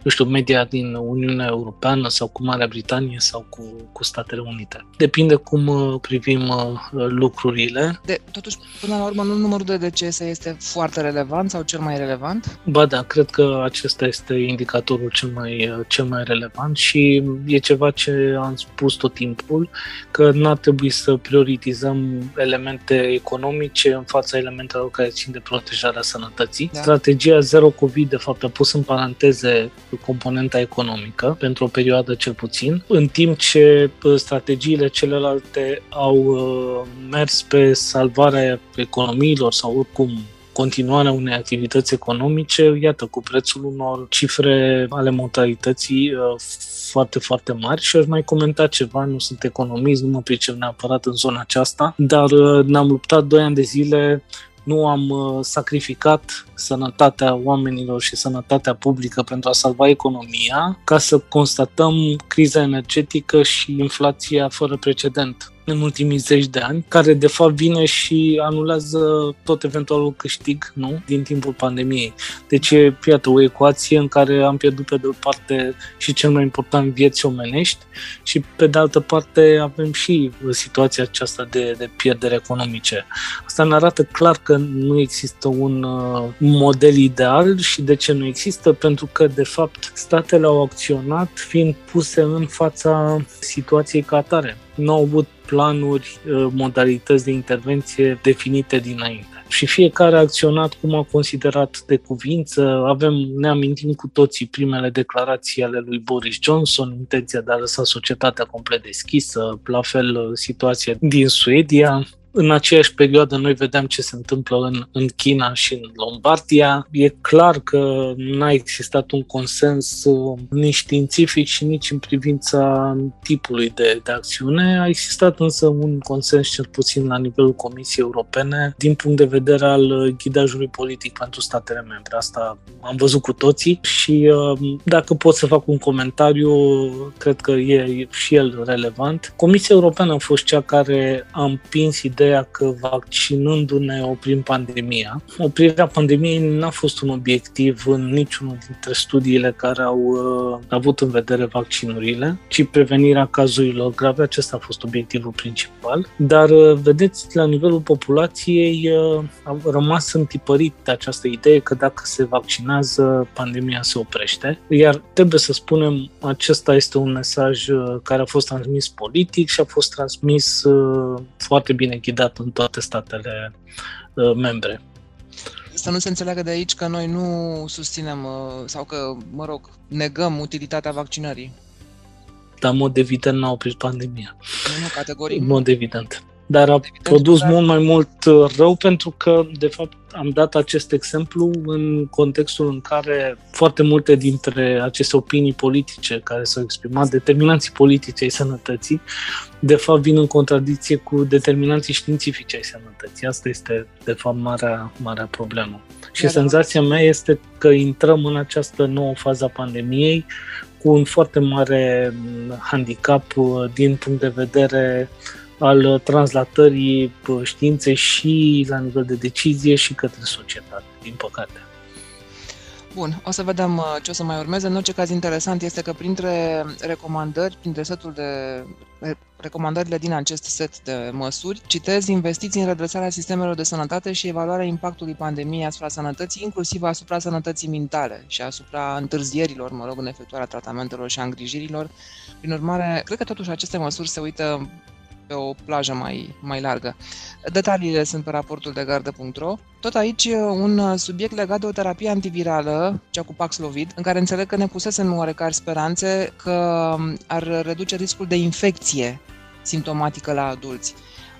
eu 0.03 0.09
știu, 0.09 0.25
media 0.25 0.65
din 0.65 0.93
Uniunea 0.93 1.47
Europeană 1.47 2.09
sau 2.09 2.27
cu 2.27 2.43
Marea 2.43 2.67
Britanie 2.67 3.15
sau 3.19 3.45
cu, 3.49 3.63
cu 3.91 4.03
Statele 4.03 4.41
Unite. 4.41 4.85
Depinde 4.97 5.35
cum 5.35 5.67
uh, 5.67 5.99
privim 6.01 6.47
uh, 6.47 7.05
lucrurile. 7.07 7.99
De, 8.05 8.21
totuși, 8.31 8.57
până 8.81 8.97
la 8.97 9.03
urmă, 9.03 9.23
nu 9.23 9.33
numărul 9.33 9.65
de 9.65 9.77
decese 9.77 10.25
este 10.25 10.55
foarte 10.59 11.01
relevant 11.01 11.49
sau 11.49 11.61
cel 11.61 11.79
mai 11.79 11.97
relevant? 11.97 12.59
Ba 12.65 12.85
da, 12.85 13.01
cred 13.01 13.29
că 13.29 13.61
acesta 13.63 14.05
este 14.05 14.33
indicatorul 14.33 15.09
cel 15.09 15.29
mai, 15.29 15.69
uh, 15.69 15.85
cel 15.87 16.05
mai 16.05 16.23
relevant 16.23 16.77
și 16.77 17.23
e 17.45 17.57
ceva 17.57 17.91
ce 17.91 18.35
am 18.41 18.55
spus 18.55 18.93
tot 18.93 19.13
timpul, 19.13 19.69
că 20.11 20.31
nu 20.31 20.49
ar 20.49 20.57
trebui 20.57 20.89
să 20.89 21.15
prioritizăm 21.15 22.31
elemente 22.37 22.95
economice 22.95 23.93
în 24.03 24.09
fața 24.19 24.37
elementelor 24.37 24.91
care 24.91 25.07
țin 25.07 25.31
de 25.31 25.39
protejarea 25.39 26.01
sănătății. 26.01 26.69
Da. 26.73 26.81
Strategia 26.81 27.39
Zero 27.39 27.69
COVID, 27.69 28.09
de 28.09 28.17
fapt, 28.17 28.43
a 28.43 28.47
pus 28.47 28.73
în 28.73 28.81
paranteze 28.81 29.71
componenta 30.05 30.59
economică, 30.59 31.35
pentru 31.39 31.63
o 31.63 31.67
perioadă 31.67 32.15
cel 32.15 32.33
puțin, 32.33 32.83
în 32.87 33.07
timp 33.07 33.37
ce 33.37 33.89
strategiile 34.15 34.87
celelalte 34.87 35.81
au 35.89 36.15
uh, 36.15 36.87
mers 37.09 37.41
pe 37.41 37.73
salvarea 37.73 38.59
economiilor 38.75 39.53
sau 39.53 39.77
oricum 39.77 40.19
continuarea 40.53 41.11
unei 41.11 41.33
activități 41.33 41.93
economice, 41.93 42.77
iată, 42.81 43.05
cu 43.05 43.21
prețul 43.21 43.65
unor 43.65 44.05
cifre 44.09 44.87
ale 44.89 45.09
mortalității 45.09 46.13
uh, 46.13 46.39
foarte, 46.93 47.19
foarte 47.19 47.53
mari 47.53 47.81
și 47.81 47.97
aș 47.97 48.05
mai 48.05 48.23
comenta 48.23 48.67
ceva, 48.67 49.05
nu 49.05 49.19
sunt 49.19 49.43
economist, 49.43 50.03
nu 50.03 50.09
mă 50.09 50.21
pricep 50.21 50.55
neapărat 50.55 51.05
în 51.05 51.13
zona 51.13 51.39
aceasta, 51.39 51.93
dar 51.97 52.31
uh, 52.31 52.65
ne-am 52.65 52.87
luptat 52.87 53.23
doi 53.23 53.41
ani 53.41 53.55
de 53.55 53.61
zile 53.61 54.23
nu 54.63 54.87
am 54.87 55.09
uh, 55.09 55.39
sacrificat 55.41 56.45
sănătatea 56.53 57.35
oamenilor 57.35 58.01
și 58.01 58.15
sănătatea 58.15 58.75
publică 58.75 59.21
pentru 59.21 59.49
a 59.49 59.53
salva 59.53 59.87
economia, 59.87 60.79
ca 60.83 60.97
să 60.97 61.19
constatăm 61.19 61.93
criza 62.27 62.61
energetică 62.61 63.43
și 63.43 63.75
inflația 63.79 64.49
fără 64.49 64.77
precedent 64.77 65.52
în 65.65 65.81
ultimii 65.81 66.17
zeci 66.17 66.47
de 66.47 66.59
ani, 66.59 66.85
care 66.87 67.13
de 67.13 67.27
fapt 67.27 67.53
vine 67.53 67.85
și 67.85 68.41
anulează 68.43 69.35
tot 69.43 69.63
eventualul 69.63 70.13
câștig 70.13 70.71
nu? 70.73 71.01
din 71.05 71.23
timpul 71.23 71.53
pandemiei. 71.53 72.13
Deci 72.47 72.71
e, 72.71 72.97
iată, 73.05 73.29
o 73.29 73.41
ecuație 73.41 73.97
în 73.97 74.07
care 74.07 74.43
am 74.43 74.57
pierdut 74.57 74.85
pe 74.85 74.95
de 74.95 75.07
o 75.07 75.11
parte 75.19 75.75
și 75.97 76.13
cel 76.13 76.31
mai 76.31 76.43
important 76.43 76.93
vieți 76.93 77.25
omenești 77.25 77.85
și 78.23 78.43
pe 78.55 78.67
de 78.67 78.79
altă 78.79 78.99
parte 78.99 79.59
avem 79.61 79.93
și 79.93 80.31
situația 80.49 81.03
aceasta 81.03 81.47
de, 81.51 81.75
de 81.77 81.89
pierdere 81.97 82.35
economice. 82.35 83.05
Asta 83.45 83.63
ne 83.63 83.73
arată 83.73 84.03
clar 84.03 84.37
că 84.43 84.55
nu 84.57 84.99
există 84.99 85.47
un 85.47 85.83
uh, 85.83 86.23
model 86.37 86.95
ideal 86.97 87.59
și 87.59 87.81
de 87.81 87.95
ce 87.95 88.11
nu 88.11 88.25
există? 88.25 88.73
Pentru 88.73 89.09
că, 89.11 89.27
de 89.27 89.43
fapt, 89.43 89.91
statele 89.93 90.45
au 90.45 90.61
acționat 90.63 91.29
fiind 91.33 91.75
puse 91.91 92.21
în 92.21 92.45
fața 92.47 93.17
situației 93.39 94.01
ca 94.01 94.17
atare. 94.17 94.57
Nu 94.75 94.93
au 94.93 95.01
avut 95.01 95.27
planuri, 95.45 96.17
uh, 96.27 96.47
modalități 96.51 97.23
de 97.23 97.31
intervenție 97.31 98.19
definite 98.23 98.77
dinainte. 98.77 99.27
Și 99.47 99.65
fiecare 99.65 100.15
a 100.15 100.19
acționat 100.19 100.73
cum 100.81 100.95
a 100.95 101.07
considerat 101.11 101.83
de 101.87 101.97
cuvință. 101.97 102.83
Avem, 102.87 103.13
ne 103.13 103.47
amintim 103.47 103.93
cu 103.93 104.07
toții 104.13 104.45
primele 104.45 104.89
declarații 104.89 105.63
ale 105.63 105.83
lui 105.85 105.99
Boris 105.99 106.37
Johnson, 106.41 106.95
intenția 106.97 107.41
de 107.41 107.51
a 107.51 107.57
lăsa 107.57 107.83
societatea 107.83 108.45
complet 108.45 108.83
deschisă, 108.83 109.59
la 109.65 109.81
fel 109.81 110.15
uh, 110.15 110.29
situația 110.33 110.95
din 110.99 111.27
Suedia. 111.27 112.07
În 112.35 112.51
aceeași 112.51 112.93
perioadă 112.93 113.37
noi 113.37 113.53
vedeam 113.53 113.85
ce 113.85 114.01
se 114.01 114.15
întâmplă 114.15 114.57
în, 114.57 114.87
în 114.91 115.07
China 115.07 115.53
și 115.53 115.73
în 115.73 115.81
Lombardia. 115.95 116.87
E 116.91 117.09
clar 117.09 117.59
că 117.59 118.13
n-a 118.17 118.51
existat 118.51 119.11
un 119.11 119.23
consens 119.23 120.03
uh, 120.03 120.39
nici 120.49 120.75
științific 120.75 121.47
și 121.47 121.65
nici 121.65 121.91
în 121.91 121.99
privința 121.99 122.95
tipului 123.23 123.69
de, 123.69 124.01
de 124.03 124.11
acțiune. 124.11 124.79
A 124.79 124.87
existat 124.87 125.39
însă 125.39 125.67
un 125.67 125.99
consens 125.99 126.49
cel 126.49 126.65
puțin 126.65 127.07
la 127.07 127.17
nivelul 127.17 127.53
Comisiei 127.53 128.05
Europene 128.05 128.73
din 128.77 128.93
punct 128.93 129.17
de 129.17 129.25
vedere 129.25 129.65
al 129.65 129.91
uh, 129.91 130.15
ghidajului 130.17 130.67
politic 130.67 131.17
pentru 131.17 131.41
statele 131.41 131.85
membre. 131.87 132.15
Asta 132.17 132.57
am 132.81 132.95
văzut 132.95 133.21
cu 133.21 133.33
toții 133.33 133.79
și 133.81 134.31
uh, 134.33 134.77
dacă 134.83 135.13
pot 135.13 135.35
să 135.35 135.45
fac 135.45 135.67
un 135.67 135.77
comentariu, 135.77 136.51
cred 137.17 137.41
că 137.41 137.51
e 137.51 138.07
și 138.11 138.35
el 138.35 138.63
relevant. 138.65 139.33
Comisia 139.35 139.75
Europeană 139.75 140.13
a 140.13 140.17
fost 140.17 140.43
cea 140.43 140.61
care 140.61 141.27
a 141.31 141.43
împins 141.43 142.01
ideea 142.01 142.22
că 142.51 142.73
vaccinându-ne 142.79 144.03
oprim 144.03 144.41
pandemia. 144.41 145.21
Oprirea 145.37 145.87
pandemiei 145.87 146.57
n-a 146.57 146.69
fost 146.69 147.01
un 147.01 147.09
obiectiv 147.09 147.83
în 147.87 148.09
niciunul 148.09 148.57
dintre 148.67 148.93
studiile 148.93 149.53
care 149.57 149.81
au 149.81 149.99
uh, 149.99 150.59
avut 150.67 150.99
în 150.99 151.09
vedere 151.09 151.45
vaccinurile, 151.45 152.39
ci 152.47 152.63
prevenirea 152.63 153.27
cazurilor 153.27 153.93
grave. 153.93 154.23
Acesta 154.23 154.55
a 154.55 154.65
fost 154.65 154.83
obiectivul 154.83 155.31
principal. 155.31 156.07
Dar, 156.17 156.49
uh, 156.49 156.73
vedeți, 156.73 157.27
la 157.37 157.45
nivelul 157.45 157.79
populației 157.79 158.89
uh, 158.89 159.23
a 159.43 159.57
rămas 159.71 160.13
întipărit 160.13 160.87
această 160.87 161.27
idee 161.27 161.59
că 161.59 161.75
dacă 161.75 162.01
se 162.05 162.23
vaccinează, 162.23 163.27
pandemia 163.33 163.81
se 163.81 163.99
oprește. 163.99 164.59
Iar 164.69 165.01
trebuie 165.13 165.39
să 165.39 165.53
spunem, 165.53 166.09
acesta 166.21 166.75
este 166.75 166.97
un 166.97 167.11
mesaj 167.11 167.67
uh, 167.67 167.95
care 168.03 168.21
a 168.21 168.25
fost 168.25 168.47
transmis 168.47 168.89
politic 168.89 169.49
și 169.49 169.59
a 169.59 169.63
fost 169.63 169.91
transmis 169.91 170.63
uh, 170.63 171.21
foarte 171.37 171.73
bine 171.73 171.95
ghidat 171.95 172.12
în 172.37 172.51
toate 172.51 172.79
statele 172.79 173.53
uh, 174.13 174.35
membre. 174.35 174.81
Să 175.73 175.89
nu 175.89 175.99
se 175.99 176.09
înțeleagă 176.09 176.43
de 176.43 176.49
aici 176.49 176.73
că 176.73 176.87
noi 176.87 177.07
nu 177.07 177.65
susținem 177.67 178.27
sau 178.65 178.83
că, 178.83 179.17
mă 179.31 179.45
rog, 179.45 179.69
negăm 179.87 180.39
utilitatea 180.39 180.91
vaccinării. 180.91 181.51
Dar, 182.59 182.71
în 182.71 182.77
mod 182.77 182.97
evident, 182.97 183.37
n-a 183.37 183.51
oprit 183.51 183.77
pandemia. 183.77 184.35
Nu, 184.39 184.81
nu, 184.81 184.87
categoric. 184.95 185.41
În 185.41 185.47
mod 185.47 185.67
evident 185.67 186.23
dar 186.45 186.69
a 186.69 186.79
produs 187.03 187.39
dar... 187.39 187.51
mult 187.51 187.65
mai 187.65 187.77
mult 187.77 188.25
uh, 188.25 188.55
rău 188.57 188.75
pentru 188.75 189.13
că, 189.17 189.45
de 189.57 189.67
fapt, 189.67 189.93
am 190.11 190.29
dat 190.29 190.55
acest 190.55 190.91
exemplu 190.91 191.51
în 191.65 192.05
contextul 192.05 192.67
în 192.67 192.81
care 192.81 193.37
foarte 193.51 193.83
multe 193.83 194.15
dintre 194.15 194.81
aceste 194.83 195.15
opinii 195.15 195.53
politice 195.53 196.21
care 196.23 196.43
s-au 196.43 196.63
exprimat, 196.63 197.09
determinanții 197.09 197.71
politice 197.71 198.23
ai 198.23 198.29
sănătății, 198.29 199.01
de 199.59 199.75
fapt 199.75 200.01
vin 200.01 200.17
în 200.17 200.27
contradicție 200.27 200.95
cu 200.95 201.23
determinanții 201.23 201.93
științifici 201.93 202.55
ai 202.55 202.63
sănătății. 202.63 203.27
Asta 203.27 203.49
este, 203.49 203.87
de 204.03 204.13
fapt, 204.13 204.37
marea, 204.37 204.91
marea 204.97 205.25
problemă. 205.25 205.81
Și 206.11 206.23
da, 206.23 206.29
senzația 206.29 206.81
mea 206.81 206.99
este 206.99 207.39
că 207.57 207.67
intrăm 207.67 208.25
în 208.25 208.35
această 208.35 208.85
nouă 208.85 209.13
fază 209.15 209.43
a 209.43 209.47
pandemiei 209.47 210.25
cu 210.81 210.91
un 210.91 211.03
foarte 211.03 211.39
mare 211.39 212.13
handicap 212.59 213.35
uh, 213.35 213.45
din 213.73 213.95
punct 213.95 214.19
de 214.19 214.27
vedere 214.35 215.09
uh, 215.11 215.42
al 215.63 215.99
translatării 215.99 217.13
științei 217.43 217.95
și 217.95 218.65
la 218.69 218.79
nivel 218.79 219.03
de 219.03 219.15
decizie 219.15 219.75
și 219.75 219.93
către 219.93 220.21
societate, 220.23 220.83
din 221.01 221.13
păcate. 221.17 221.59
Bun, 222.93 223.21
o 223.25 223.31
să 223.31 223.43
vedem 223.43 223.77
uh, 223.77 223.95
ce 224.01 224.09
o 224.09 224.13
să 224.13 224.23
mai 224.23 224.39
urmeze. 224.39 224.67
În 224.67 224.75
orice 224.75 224.93
caz, 224.93 225.09
interesant 225.09 225.61
este 225.61 225.81
că 225.81 225.93
printre 225.93 226.65
recomandări, 226.79 227.57
printre 227.59 227.83
setul 227.83 228.11
de 228.13 228.63
recomandările 229.37 229.97
din 229.97 230.13
acest 230.13 230.43
set 230.43 230.81
de 230.83 231.09
măsuri, 231.13 231.61
citez 231.67 232.07
investiții 232.07 232.61
în 232.61 232.67
redresarea 232.67 233.09
sistemelor 233.09 233.55
de 233.55 233.63
sănătate 233.63 234.11
și 234.11 234.27
evaluarea 234.27 234.65
impactului 234.65 235.13
pandemiei 235.13 235.65
asupra 235.65 235.87
sănătății, 235.87 236.43
inclusiv 236.43 236.81
asupra 236.83 237.19
sănătății 237.19 237.67
mentale 237.67 238.23
și 238.27 238.41
asupra 238.41 238.95
întârzierilor, 238.95 239.71
mă 239.71 239.85
rog, 239.85 239.99
în 239.99 240.07
efectuarea 240.07 240.47
tratamentelor 240.47 241.09
și 241.09 241.19
a 241.19 241.23
îngrijirilor. 241.23 241.89
Prin 242.39 242.51
urmare, 242.51 243.01
cred 243.05 243.17
că 243.17 243.23
totuși 243.23 243.49
aceste 243.49 243.77
măsuri 243.77 244.09
se 244.09 244.19
uită 244.19 244.69
pe 245.27 245.33
o 245.33 245.53
plajă 245.65 245.93
mai, 245.93 246.35
mai 246.41 246.61
largă. 246.61 246.95
Detaliile 247.51 248.03
sunt 248.03 248.23
pe 248.23 248.29
raportul 248.29 248.71
de 248.71 248.83
gardă.ro. 248.83 249.55
Tot 249.79 249.95
aici 249.95 250.25
un 250.49 250.97
subiect 250.97 251.35
legat 251.35 251.59
de 251.59 251.65
o 251.65 251.71
terapie 251.71 252.09
antivirală, 252.09 253.01
cea 253.09 253.21
cu 253.21 253.33
Paxlovid, 253.33 253.91
în 253.95 254.03
care 254.03 254.19
înțeleg 254.19 254.47
că 254.47 254.55
ne 254.55 254.67
pusesem 254.67 255.13
oarecare 255.13 255.51
speranțe 255.51 256.33
că 256.43 256.95
ar 257.27 257.61
reduce 257.65 257.95
riscul 257.95 258.25
de 258.25 258.35
infecție 258.35 259.19
simptomatică 259.61 260.33
la 260.33 260.47
adulți. 260.47 260.93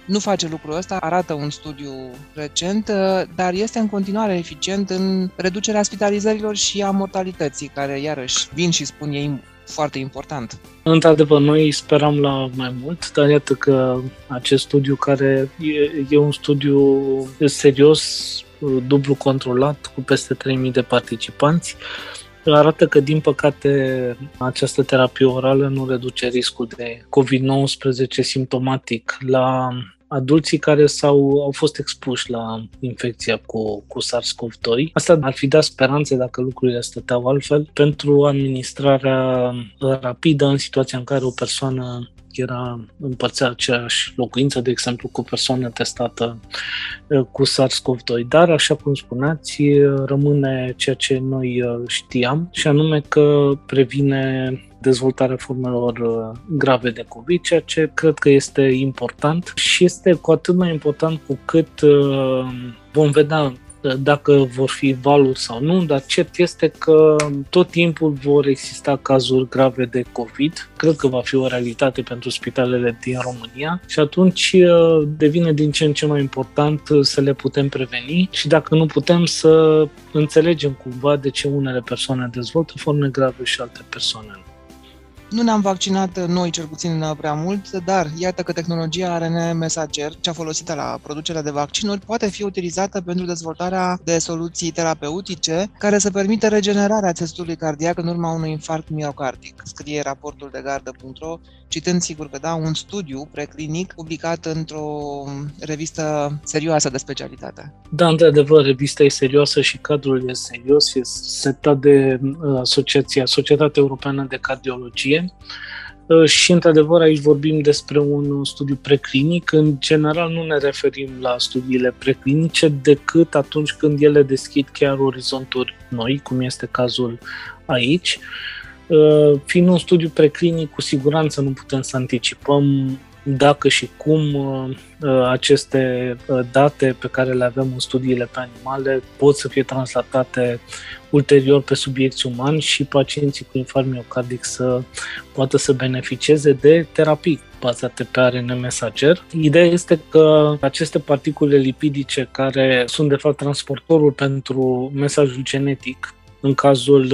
Nu 0.06 0.20
face 0.20 0.48
lucrul 0.48 0.76
ăsta, 0.76 0.98
arată 0.98 1.34
un 1.34 1.50
studiu 1.50 1.94
recent, 2.34 2.90
dar 3.36 3.54
este 3.54 3.80
în 3.80 3.90
continuare 3.90 4.38
eficient 4.38 4.90
în 4.90 5.30
reducerea 5.36 5.84
spitalizărilor 5.84 6.56
și 6.56 6.82
a 6.82 6.92
mortalității, 6.92 7.68
care 7.68 8.00
iarăși 8.00 8.48
vin 8.54 8.70
și 8.70 8.86
spun 8.86 9.12
ei 9.12 9.42
foarte 9.66 10.00
important. 10.00 10.60
Într-adevăr, 10.84 11.42
noi 11.42 11.72
speram 11.72 12.20
la 12.20 12.50
mai 12.56 12.74
mult, 12.82 13.12
dar 13.12 13.30
iată 13.30 13.54
că 13.54 14.00
acest 14.28 14.64
studiu 14.64 14.96
care 14.96 15.50
e, 15.60 16.06
e 16.10 16.18
un 16.18 16.32
studiu 16.32 17.00
serios, 17.46 18.44
dublu 18.88 19.16
controlat, 19.16 19.92
cu 19.96 20.02
peste 20.02 20.34
3000 20.34 20.72
de 20.72 20.82
participanți, 20.82 21.76
arată 22.46 22.88
că, 22.88 23.00
din 23.00 23.20
păcate, 23.20 24.18
această 24.38 24.84
terapie 24.84 25.26
orală 25.26 25.68
nu 25.68 25.88
reduce 25.88 26.28
riscul 26.28 26.68
de 26.78 27.06
COVID-19 27.10 28.08
simptomatic 28.22 29.18
la 29.28 29.70
adulții 30.14 30.58
care 30.58 30.86
s-au, 30.86 31.42
au 31.44 31.52
fost 31.52 31.78
expuși 31.80 32.30
la 32.30 32.66
infecția 32.80 33.42
cu, 33.46 33.84
cu 33.88 34.02
SARS-CoV-2. 34.02 34.92
Asta 34.94 35.18
ar 35.22 35.34
fi 35.34 35.48
dat 35.48 35.64
speranțe 35.64 36.16
dacă 36.16 36.42
lucrurile 36.42 36.82
stăteau 36.82 37.28
altfel 37.28 37.70
pentru 37.74 38.26
administrarea 38.26 39.52
rapidă 39.80 40.46
în 40.46 40.58
situația 40.58 40.98
în 40.98 41.04
care 41.04 41.24
o 41.24 41.30
persoană 41.30 42.10
era 42.38 42.86
împărțea 43.00 43.50
aceeași 43.50 44.14
locuință, 44.16 44.62
de 44.62 44.70
exemplu, 44.70 45.10
cu 45.12 45.20
o 45.20 45.24
persoană 45.30 45.70
testată 45.70 46.40
uh, 47.08 47.26
cu 47.32 47.44
SARS-CoV-2. 47.46 48.28
Dar, 48.28 48.50
așa 48.50 48.76
cum 48.76 48.94
spuneați, 48.94 49.64
rămâne 50.06 50.74
ceea 50.78 50.96
ce 50.96 51.20
noi 51.20 51.62
uh, 51.62 51.82
știam 51.88 52.50
și 52.52 52.68
anume 52.68 53.02
că 53.08 53.52
previne 53.66 54.54
dezvoltarea 54.84 55.36
formelor 55.38 55.98
uh, 55.98 56.40
grave 56.58 56.90
de 56.90 57.06
COVID, 57.08 57.42
ceea 57.42 57.60
ce 57.60 57.92
cred 57.94 58.14
că 58.14 58.30
este 58.30 58.62
important 58.62 59.52
și 59.56 59.84
este 59.84 60.14
cu 60.14 60.32
atât 60.32 60.56
mai 60.56 60.72
important 60.72 61.22
cu 61.28 61.40
cât 61.46 61.82
uh, 61.82 62.46
vom 62.92 63.12
vedea 63.12 63.54
dacă 64.00 64.48
vor 64.56 64.70
fi 64.70 64.96
valuri 65.02 65.40
sau 65.40 65.62
nu, 65.62 65.84
dar 65.84 66.06
cert 66.06 66.38
este 66.38 66.68
că 66.68 67.16
tot 67.50 67.70
timpul 67.70 68.12
vor 68.12 68.46
exista 68.48 68.98
cazuri 69.02 69.50
grave 69.50 69.86
de 69.86 70.04
COVID. 70.12 70.70
Cred 70.78 70.96
că 70.96 71.08
va 71.08 71.22
fi 71.22 71.36
o 71.36 71.48
realitate 71.48 72.02
pentru 72.02 72.30
spitalele 72.30 72.98
din 73.02 73.20
România 73.22 73.82
și 73.88 74.00
atunci 74.00 74.52
uh, 74.54 75.08
devine 75.18 75.54
din 75.54 75.72
ce 75.72 75.86
în 75.86 75.94
ce 75.94 76.06
mai 76.06 76.20
important 76.20 76.82
să 77.02 77.22
le 77.22 77.34
putem 77.34 77.70
preveni 77.70 78.30
și 78.32 78.48
dacă 78.48 78.76
nu 78.76 78.86
putem 78.86 79.26
să 79.26 79.86
înțelegem 80.12 80.72
cumva 80.72 81.16
de 81.16 81.30
ce 81.30 81.48
unele 81.48 81.82
persoane 81.86 82.30
dezvoltă 82.32 82.74
forme 82.76 83.08
grave 83.08 83.44
și 83.44 83.62
alte 83.62 83.82
persoane 83.90 84.28
nu. 84.32 84.53
Nu 85.34 85.42
ne-am 85.42 85.62
vaccinat 85.62 86.28
noi, 86.28 86.50
cel 86.50 86.66
puțin, 86.66 87.04
prea 87.18 87.34
mult, 87.34 87.72
dar 87.72 88.08
iată 88.18 88.42
că 88.42 88.52
tehnologia 88.52 89.18
RNA 89.18 89.54
mesager, 89.54 90.12
cea 90.20 90.34
folosită 90.34 90.74
la 90.74 91.00
producerea 91.02 91.42
de 91.42 91.52
vaccinuri, 91.52 92.00
poate 92.00 92.30
fi 92.30 92.44
utilizată 92.44 93.02
pentru 93.02 93.26
dezvoltarea 93.26 94.00
de 94.04 94.18
soluții 94.18 94.72
terapeutice 94.72 95.72
care 95.78 95.98
să 95.98 96.12
permită 96.12 96.48
regenerarea 96.48 97.14
țesutului 97.14 97.56
cardiac 97.56 97.98
în 97.98 98.08
urma 98.08 98.32
unui 98.32 98.52
infarct 98.52 98.90
miocardic, 98.90 99.62
scrie 99.66 100.02
raportul 100.02 100.50
de 100.52 100.62
gardă.ro, 100.64 101.40
citând 101.68 102.02
sigur 102.02 102.30
că 102.30 102.38
da, 102.42 102.54
un 102.54 102.74
studiu 102.74 103.28
preclinic 103.32 103.94
publicat 103.94 104.46
într-o 104.46 104.88
revistă 105.60 106.40
serioasă 106.44 106.90
de 106.90 106.98
specialitate. 106.98 107.74
Da, 107.90 108.08
într-adevăr, 108.08 108.66
revista 108.66 109.04
e 109.04 109.10
serioasă 109.10 109.62
și 109.62 109.78
cadrul 109.78 110.30
e 110.30 110.34
serios, 110.34 110.96
e 110.96 111.00
setat 111.04 111.80
de 111.80 112.20
uh, 112.22 112.60
Asociația, 112.60 113.26
Societatea 113.26 113.82
Europeană 113.82 114.26
de 114.30 114.38
Cardiologie, 114.42 115.23
Uh, 116.06 116.26
și, 116.26 116.52
într-adevăr, 116.52 117.02
aici 117.02 117.20
vorbim 117.20 117.60
despre 117.60 118.00
un 118.00 118.44
studiu 118.44 118.76
preclinic. 118.82 119.52
În 119.52 119.76
general, 119.80 120.32
nu 120.32 120.44
ne 120.44 120.58
referim 120.58 121.10
la 121.22 121.36
studiile 121.38 121.94
preclinice 121.98 122.68
decât 122.68 123.36
atunci 123.36 123.74
când 123.74 124.02
ele 124.02 124.24
deschid 124.24 124.70
chiar 124.72 124.98
orizonturi 124.98 125.76
noi, 125.90 126.20
cum 126.24 126.42
este 126.42 126.68
cazul 126.72 127.20
aici. 127.66 128.20
Uh, 128.88 129.40
fiind 129.46 129.68
un 129.68 129.78
studiu 129.78 130.10
preclinic, 130.10 130.72
cu 130.72 130.82
siguranță 130.82 131.42
nu 131.42 131.52
putem 131.52 131.82
să 131.82 131.98
anticipăm 131.98 132.98
dacă 133.24 133.68
și 133.68 133.90
cum 133.98 134.34
uh, 134.34 134.78
uh, 135.02 135.28
aceste 135.30 136.16
uh, 136.28 136.40
date 136.52 136.96
pe 137.00 137.08
care 137.08 137.34
le 137.34 137.44
avem 137.44 137.70
în 137.74 137.80
studiile 137.80 138.30
pe 138.32 138.40
animale 138.40 139.02
pot 139.18 139.38
să 139.38 139.48
fie 139.48 139.64
translatate 139.64 140.60
ulterior 141.10 141.62
pe 141.62 141.76
subiecti 141.76 142.28
umani 142.28 142.62
și 142.62 142.84
pacienții 142.84 143.48
cu 143.52 143.58
infarct 143.58 143.90
miocardic 143.90 144.46
să 144.46 144.82
poată 145.34 145.58
să 145.58 145.74
beneficieze 145.74 146.52
de 146.52 146.88
terapii 146.92 147.42
bazate 147.60 148.04
pe 148.04 148.20
ARN 148.20 148.60
mesager. 148.60 149.24
Ideea 149.40 149.66
este 149.66 150.00
că 150.10 150.58
aceste 150.60 151.00
particule 151.00 151.58
lipidice 151.58 152.30
care 152.32 152.84
sunt 152.88 153.10
de 153.10 153.16
fapt 153.16 153.38
transportorul 153.38 154.12
pentru 154.12 154.92
mesajul 154.96 155.44
genetic 155.44 156.14
în 156.40 156.54
cazul 156.54 157.14